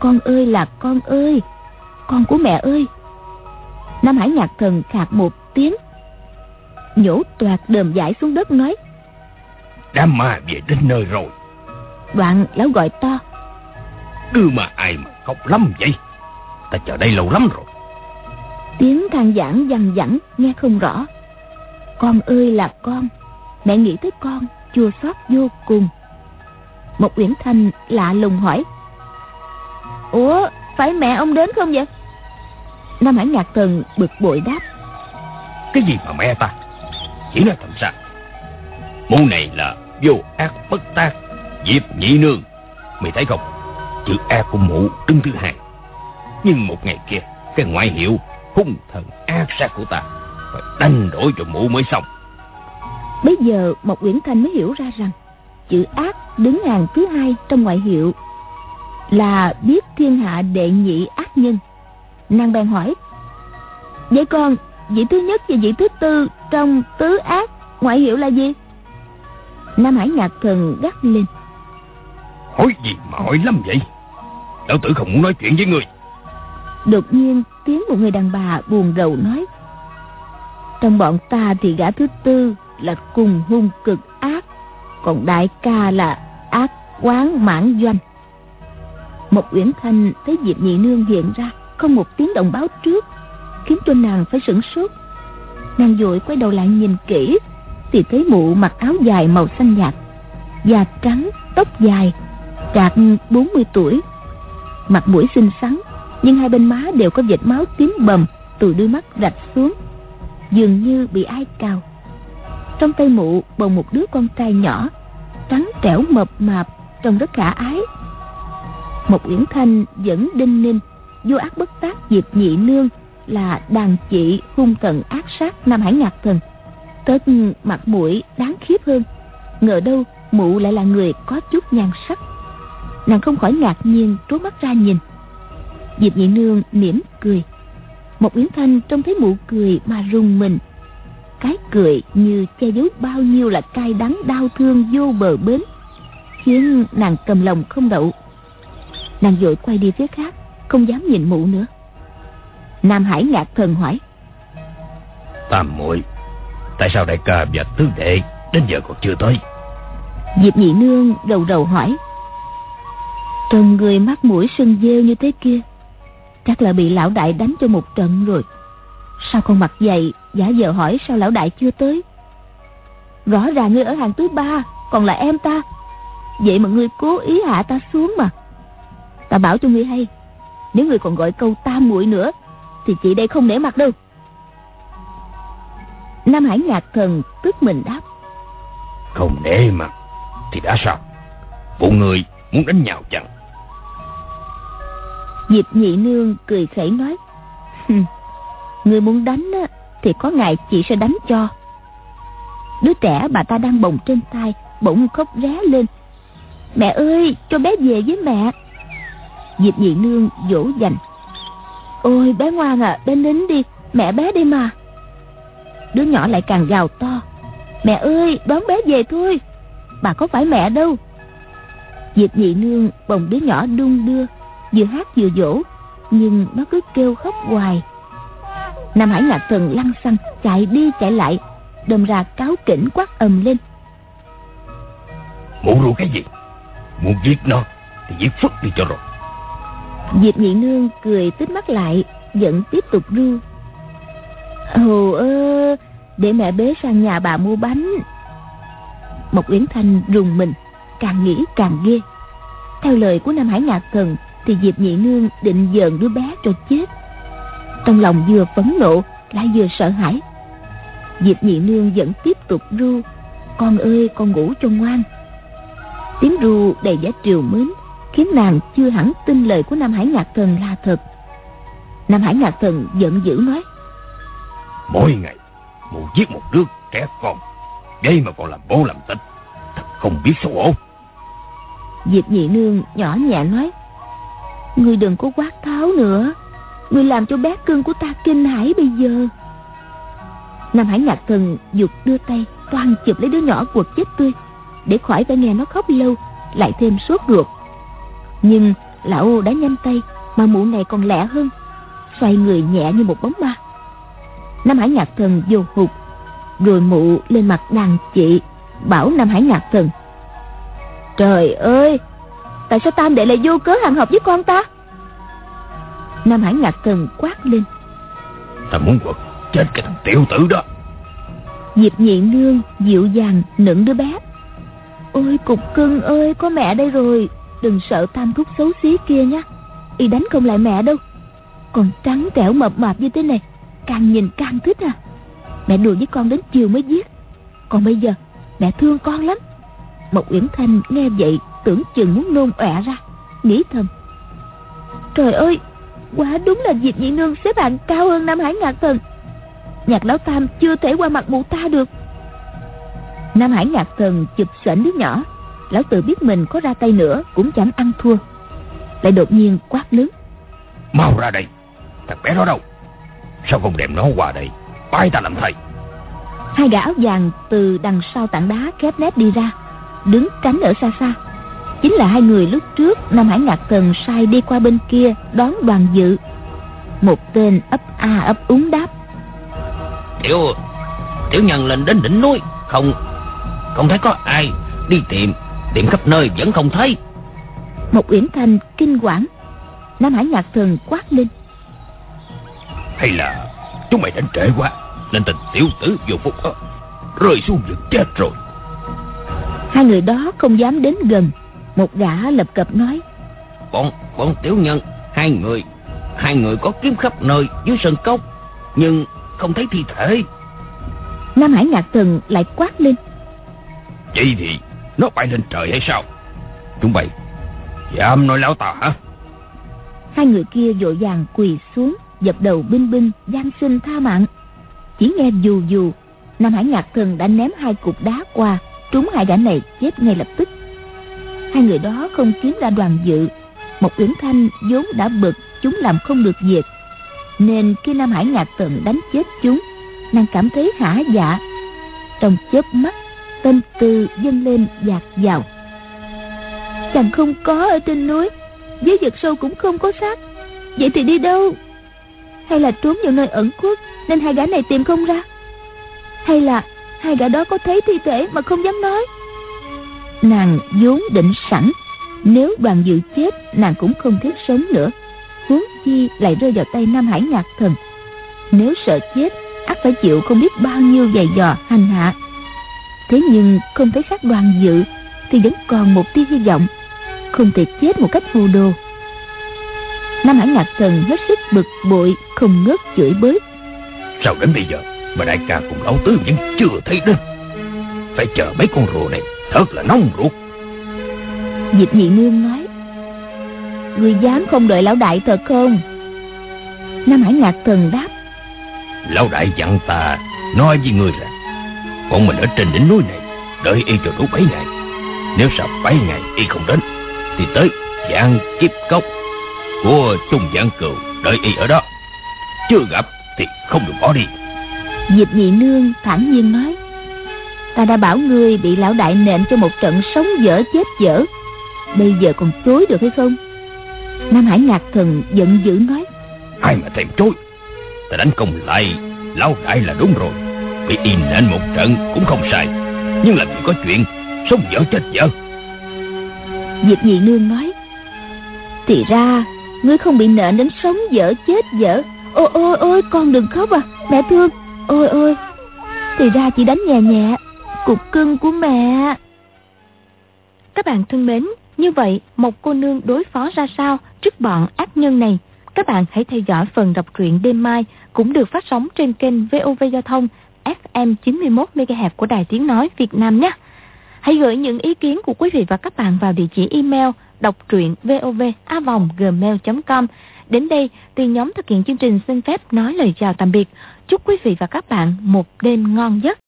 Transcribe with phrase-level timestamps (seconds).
[0.00, 1.42] Con ơi là con ơi
[2.06, 2.86] Con của mẹ ơi.
[4.02, 5.74] Nam Hải Nhạc Thần khạc một tiếng.
[6.96, 8.76] Nhổ toạt đờm giải xuống đất nói.
[9.94, 11.26] Đám ma về đến nơi rồi.
[12.14, 13.18] Đoạn lão gọi to.
[14.32, 15.94] Đưa mà ai mà khóc lắm vậy?
[16.70, 17.64] Ta chờ đây lâu lắm rồi.
[18.78, 21.06] Tiếng than giảng dằn dẳng nghe không rõ.
[21.98, 23.08] Con ơi là con
[23.64, 25.88] mẹ nghĩ tới con chua xót vô cùng.
[26.98, 28.64] Một uyển thanh lạ lùng hỏi,
[30.12, 31.86] ủa, phải mẹ ông đến không vậy?
[33.00, 34.60] Nam hải ngạc thần bực bội đáp,
[35.72, 36.52] cái gì mà mẹ ta?
[37.34, 37.92] Chỉ nói thầm sao?
[39.08, 41.12] Mụ này là vô ác bất tác
[41.66, 42.42] diệp nhị nương.
[43.00, 43.40] Mày thấy không?
[44.06, 45.54] Chữ a của mụ đứng thứ hai.
[46.44, 47.18] Nhưng một ngày kia,
[47.56, 48.16] cái ngoại hiệu
[48.54, 50.02] hung thần ác sát của ta
[50.52, 52.04] phải đánh đổi cho mụ mới xong
[53.24, 55.10] bây giờ một uyển thanh mới hiểu ra rằng
[55.68, 58.12] chữ ác đứng hàng thứ hai trong ngoại hiệu
[59.10, 61.58] là biết thiên hạ đệ nhị ác nhân.
[62.28, 62.94] Nàng bèn hỏi
[64.10, 64.56] vậy con
[64.88, 67.50] vị thứ nhất và vị thứ tư trong tứ ác
[67.80, 68.52] ngoại hiệu là gì?
[69.76, 71.24] Nam hải ngạc thần gắt lên
[72.56, 73.80] hỏi gì mà hỏi lắm vậy?
[74.68, 75.86] Lão tử không muốn nói chuyện với người.
[76.86, 79.46] Đột nhiên tiếng một người đàn bà buồn rầu nói
[80.80, 84.44] trong bọn ta thì gã thứ tư là cùng hung cực ác.
[85.04, 86.18] Còn đại ca là
[86.50, 86.70] ác
[87.00, 87.96] quán mãn doanh.
[89.30, 93.04] Một uyển thanh thấy diệp nhị nương hiện ra, không một tiếng động báo trước,
[93.64, 94.90] khiến cho nàng phải sửng sốt.
[95.78, 97.38] Nàng vội quay đầu lại nhìn kỹ,
[97.92, 99.94] thì thấy mụ mặc áo dài màu xanh nhạt,
[100.64, 102.12] da trắng, tóc dài,
[102.74, 102.92] trạc
[103.30, 104.00] 40 tuổi,
[104.88, 105.78] mặt mũi xinh xắn,
[106.22, 108.26] nhưng hai bên má đều có vệt máu tím bầm
[108.58, 109.72] từ đôi mắt rạch xuống,
[110.50, 111.82] dường như bị ai cào
[112.78, 114.88] trong tay mụ bầu một đứa con trai nhỏ,
[115.50, 116.68] trắng trẻo mập mạp,
[117.02, 117.80] trông rất khả ái
[119.08, 120.80] một uyển thanh vẫn đinh ninh,
[121.24, 122.88] vô ác bất tác diệp nhị nương
[123.26, 126.40] là đàn chị hung thần ác sát Nam Hải Ngạc Thần.
[127.04, 127.28] Tất
[127.64, 129.02] mặt mũi đáng khiếp hơn.
[129.60, 132.18] Ngờ đâu mụ lại là người có chút nhan sắc
[133.06, 134.96] nàng không khỏi ngạc nhiên trố mắt ra nhìn
[136.00, 137.42] diệp nhị nương mỉm cười
[138.20, 140.58] một uyển thanh trông thấy mụ cười mà rùng mình
[141.42, 145.60] cái cười như che giấu bao nhiêu là cay đắng đau thương vô bờ bến
[146.42, 148.10] khiến nàng cầm lòng không đậu.
[149.20, 150.34] Nàng vội quay đi phía khác
[150.68, 151.66] không dám nhìn mụ nữa.
[152.82, 154.00] Nam hải ngạc thần hỏi.
[155.50, 156.02] Tam muội
[156.78, 158.20] tại sao đại ca và tứ đệ
[158.52, 159.38] đến giờ còn chưa tới?
[160.42, 161.96] Diệp nhị nương rầu rầu hỏi.
[163.52, 165.60] Trông người mắt mũi sưng rêu như thế kia
[166.46, 168.42] chắc là bị lão đại đánh cho một trận rồi.
[169.32, 172.02] Sao con mặt dày giả vờ hỏi sao lão đại chưa tới?
[173.26, 175.62] Rõ ràng ngươi ở hàng thứ ba còn là em ta.
[176.38, 178.30] Vậy mà ngươi cố ý hạ ta xuống mà.
[179.28, 180.06] Ta bảo cho ngươi hay
[180.74, 182.30] nếu ngươi còn gọi câu tam muội nữa
[182.86, 183.90] thì chị đây không để mặt đâu.
[186.24, 188.00] Nam hải nhạc thần tức mình đáp.
[189.14, 189.90] Không để mặt
[190.52, 190.98] thì đã sao?
[191.80, 193.26] Bộ người muốn đánh nhau chăng?
[195.48, 197.16] Diệp nhị nương cười khẩy nói
[198.84, 199.71] người muốn đánh á,
[200.02, 201.48] thì có ngày chị sẽ đánh cho.
[202.82, 205.86] Đứa trẻ bà ta đang bồng trên tay, bỗng khóc ré lên.
[206.74, 208.50] Mẹ ơi, cho bé về với mẹ.
[209.58, 210.96] Diệp nhị nương dỗ dành.
[212.02, 214.70] Ôi, bé ngoan à bé nín đi, mẹ bé đi mà.
[215.94, 217.20] Đứa nhỏ lại càng gào to.
[217.84, 219.40] Mẹ ơi, đón bé về thôi.
[220.02, 220.96] Bà có phải mẹ đâu.
[222.16, 224.26] Diệp nhị nương bồng đứa nhỏ đung đưa,
[224.72, 225.62] vừa hát vừa dỗ,
[226.10, 227.82] nhưng nó cứ kêu khóc hoài
[228.94, 231.38] nam hải nhạc thần lăn xăng chạy đi chạy lại
[231.86, 233.56] đâm ra cáo kỉnh quát ầm lên.
[235.62, 236.24] Mụ ru cái gì?
[237.00, 237.64] Muốn giết nó
[238.08, 238.98] thì giết phức đi cho rồi.
[240.22, 243.38] Diệp nhị nương cười tích mắt lại vẫn tiếp tục ru
[244.74, 245.76] ồ ơ
[246.16, 247.94] để mẹ bế sang nhà bà mua bánh.
[249.32, 250.52] Một uyển thanh rùng mình
[251.00, 252.00] càng nghĩ càng ghê.
[252.82, 254.16] Theo lời của nam hải ngạc thần
[254.46, 256.86] thì diệp nhị nương định dờn đứa bé cho chết
[257.84, 260.20] trong lòng vừa phẫn nộ lại vừa sợ hãi.
[261.20, 263.00] Diệp nhị nương vẫn tiếp tục ru
[263.58, 265.02] con ơi con ngủ cho ngoan.
[266.20, 267.68] Tiếng ru đầy giá triều mến
[268.12, 271.00] khiến nàng chưa hẳn tin lời của nam hải ngạc thần là thật.
[272.08, 273.62] Nam hải ngạc thần giận dữ nói
[274.88, 275.36] mỗi ngày
[275.92, 276.62] mụ giết một đứa
[276.92, 277.38] trẻ con
[278.02, 279.18] vậy mà còn làm bố làm tịch
[279.76, 280.72] thật không biết xấu hổ.
[282.04, 283.70] Diệp nhị nương nhỏ nhẹ nói
[284.76, 286.32] ngươi đừng có quát tháo nữa
[286.92, 289.26] người làm cho bé cưng của ta kinh hãi bây giờ.
[290.72, 294.32] Nam hải Nhạc thần dục đưa tay toan chụp lấy đứa nhỏ quật chết tươi,
[294.86, 296.14] để khỏi phải nghe nó khóc lâu,
[296.54, 297.46] lại thêm sốt ruột.
[298.42, 298.74] Nhưng
[299.04, 300.02] lão đã nhanh tay
[300.36, 301.48] mà mụ này còn lẹ hơn,
[302.20, 303.54] xoay người nhẹ như một bóng ma.
[304.64, 305.88] Nam hải Nhạc thần vô hụt,
[306.60, 308.40] rồi mụ lên mặt đàn chị,
[308.84, 309.90] bảo nam hải Nhạc thần,
[311.16, 311.98] trời ơi,
[312.68, 314.64] tại sao tam đệ lại vô cớ hàng hợp với con ta?
[316.24, 317.62] Nam hải ngạc thần quát lên.
[318.70, 319.16] Ta muốn quật
[319.52, 320.62] chết cái thằng tiểu tử đó.
[321.76, 324.18] Diệp nhị nương dịu dàng nựng đứa bé.
[325.12, 327.28] Ôi cục cưng ơi có mẹ đây rồi.
[327.62, 329.42] Đừng sợ tam thúc xấu xí kia nhé
[329.98, 330.96] y đánh không lại mẹ đâu.
[331.72, 333.40] Còn trắng trẻo mập mạp như thế này
[333.86, 334.92] càng nhìn càng thích à.
[335.66, 337.06] Mẹ đùa với con đến chiều mới giết.
[337.68, 338.14] Còn bây giờ
[338.58, 339.38] mẹ thương con lắm.
[340.12, 342.96] Một uyển thanh nghe vậy tưởng chừng muốn nôn ọe ra.
[343.42, 343.86] Nghĩ thầm.
[345.14, 345.60] Trời ơi
[346.16, 348.98] quả đúng là diệp nhị nương xếp hạng cao hơn nam hải ngạc thần.
[349.86, 351.88] Nhạc lão tam chưa thể qua mặt mụ ta được.
[353.34, 355.22] Nam hải ngạc thần chụp sảnh đứa nhỏ.
[355.70, 358.16] Lão tự biết mình có ra tay nữa cũng chẳng ăn thua.
[359.02, 360.08] Lại đột nhiên quát lớn.
[360.92, 361.46] Mau ra đây.
[362.08, 362.60] Thằng bé đó đâu?
[363.50, 364.50] Sao không đem nó qua đây?
[364.90, 365.54] Bái ta làm thầy.
[366.54, 369.50] Hai gã áo vàng từ đằng sau tảng đá khép nép đi ra
[370.04, 371.14] đứng tránh ở xa xa
[371.82, 375.14] chính là hai người lúc trước nam hải ngạc thần sai đi qua bên kia
[375.32, 376.16] đón đoàn dự.
[377.00, 378.86] Một tên ấp a ấp úng đáp.
[380.22, 380.38] Tiểu
[381.30, 382.40] tiểu nhân lên đến đỉnh núi.
[382.68, 382.92] Không
[383.74, 384.50] không thấy có ai.
[384.88, 385.32] Đi tìm
[385.74, 386.96] tìm khắp nơi vẫn không thấy.
[387.92, 389.26] Một uyển thanh kinh quản
[390.00, 391.26] nam hải ngạc thần quát lên.
[392.96, 393.46] Hay là
[393.90, 394.72] chúng mày đánh trễ quá
[395.12, 396.54] nên tình tiểu tử vô phúc đó.
[397.20, 398.30] Rơi xuống vực chết rồi.
[399.70, 401.30] Hai người đó không dám đến gần
[401.76, 403.00] một gã lập cập nói
[403.72, 404.80] bọn bọn tiểu nhân
[405.12, 405.64] hai người
[406.16, 408.20] hai người có kiếm khắp nơi dưới sân cốc
[408.76, 409.04] nhưng
[409.38, 410.22] không thấy thi thể.
[411.36, 412.94] Nam hải ngạc thần lại quát lên
[414.14, 414.58] vậy thì
[414.98, 416.02] nó bay lên trời hay sao?
[416.82, 417.08] Chúng mày
[417.94, 418.94] dám nói láo ta hả?
[420.16, 424.24] Hai người kia vội vàng quỳ xuống dập đầu binh binh gian xin tha mạng.
[424.98, 425.90] Chỉ nghe dù dù
[426.38, 428.58] nam hải ngạc thần đã ném hai cục đá qua
[428.92, 430.48] trúng hai gã này chết ngay lập tức
[431.52, 433.28] hai người đó không kiếm ra đoàn dự.
[433.80, 436.62] Một uyển thanh vốn đã bực, chúng làm không được việc.
[437.38, 439.60] Nên khi nam hải nhạc tận đánh chết chúng,
[440.12, 441.38] nàng cảm thấy hả dạ.
[442.20, 442.94] Trong chớp mắt,
[443.42, 445.44] tâm tư dâng lên dạt vào
[446.94, 448.28] chàng không có ở trên núi,
[448.82, 450.18] dưới vực sâu cũng không có xác.
[450.78, 451.54] Vậy thì đi đâu?
[452.48, 453.78] Hay là trốn vào nơi ẩn khuất,
[454.08, 455.22] nên hai gã này tìm không ra?
[456.24, 456.64] Hay là
[457.00, 459.06] hai gã đó có thấy thi thể mà không dám nói?
[460.22, 461.70] Nàng vốn định sẵn.
[462.24, 464.90] Nếu đoàn dự chết, nàng cũng không thiết sống nữa.
[465.48, 467.74] Huống chi lại rơi vào tay nam hải nhạc thần.
[468.50, 469.32] Nếu sợ chết
[469.66, 472.14] ắt phải chịu không biết bao nhiêu giày dò, hành hạ.
[473.08, 474.82] Thế nhưng không thấy xác đoàn dự,
[475.30, 476.66] thì vẫn còn một tia hy vọng.
[477.32, 478.72] Không thể chết một cách hồ đồ.
[480.24, 483.38] Nam hải nhạc thần hết sức bực bội, không ngớt chửi bới.
[484.24, 484.82] Sao đến bây giờ
[485.16, 487.16] mà đại ca cùng lão tứ vẫn chưa thấy đến?
[488.16, 489.20] Phải chờ mấy con rùa này
[489.52, 490.32] thật là nóng ruột.
[491.78, 492.66] Diệp nhị nương nói
[493.98, 495.78] người dám không đợi lão đại thật không?
[497.06, 498.08] Nam hải ngạc thần đáp
[499.08, 500.18] lão đại dặn ta
[500.56, 501.30] nói với người rằng
[502.10, 503.18] bọn mình ở trên đỉnh núi này
[503.64, 504.64] đợi y cho đủ bảy ngày.
[505.38, 506.80] Nếu sau bảy ngày y không đến
[507.38, 507.68] thì tới
[508.12, 509.04] dạng kiếp cốc
[509.84, 510.94] của trung giang cừu
[511.24, 511.82] đợi y ở đó.
[512.70, 513.06] Chưa gặp
[513.38, 514.22] thì không được bỏ đi.
[515.16, 516.76] Diệp nhị nương thản nhiên nói
[517.76, 521.24] ta đã bảo ngươi bị lão đại nện cho một trận sống dở chết dở.
[521.96, 523.36] Bây giờ còn chối được hay không?
[524.30, 526.04] Nam hải ngạc thần giận dữ nói.
[526.60, 527.30] Ai mà thèm chối?
[528.10, 528.94] Ta đánh công lại
[529.36, 530.32] lão đại là đúng rồi.
[530.88, 532.68] Bị y nện một trận cũng không sai
[533.24, 534.04] nhưng làm gì có chuyện
[534.50, 535.28] sống dở chết dở.
[536.88, 537.72] Diệp nhị nương nói?
[538.86, 539.44] Thì ra
[539.82, 542.02] ngươi không bị nện đến sống dở chết dở.
[542.34, 544.48] Ôi ôi ôi con đừng khóc à mẹ thương.
[544.88, 545.36] Ôi ôi
[546.18, 547.36] thì ra chỉ đánh nhẹ nhẹ
[547.86, 549.14] cục cưng của mẹ
[550.74, 554.66] các bạn thân mến như vậy một cô nương đối phó ra sao trước bọn
[554.76, 555.38] ác nhân này
[555.74, 559.12] các bạn hãy theo dõi phần đọc truyện đêm mai cũng được phát sóng trên
[559.12, 560.28] kênh VOV Giao thông
[560.64, 563.50] FM 91 MHz của Đài Tiếng nói Việt Nam nhé.
[564.20, 567.10] Hãy gửi những ý kiến của quý vị và các bạn vào địa chỉ email
[567.40, 570.06] đọc truyện vovavonggmail.com.
[570.50, 573.68] Đến đây, từ nhóm thực hiện chương trình xin phép nói lời chào tạm biệt.
[574.08, 576.38] Chúc quý vị và các bạn một đêm ngon giấc.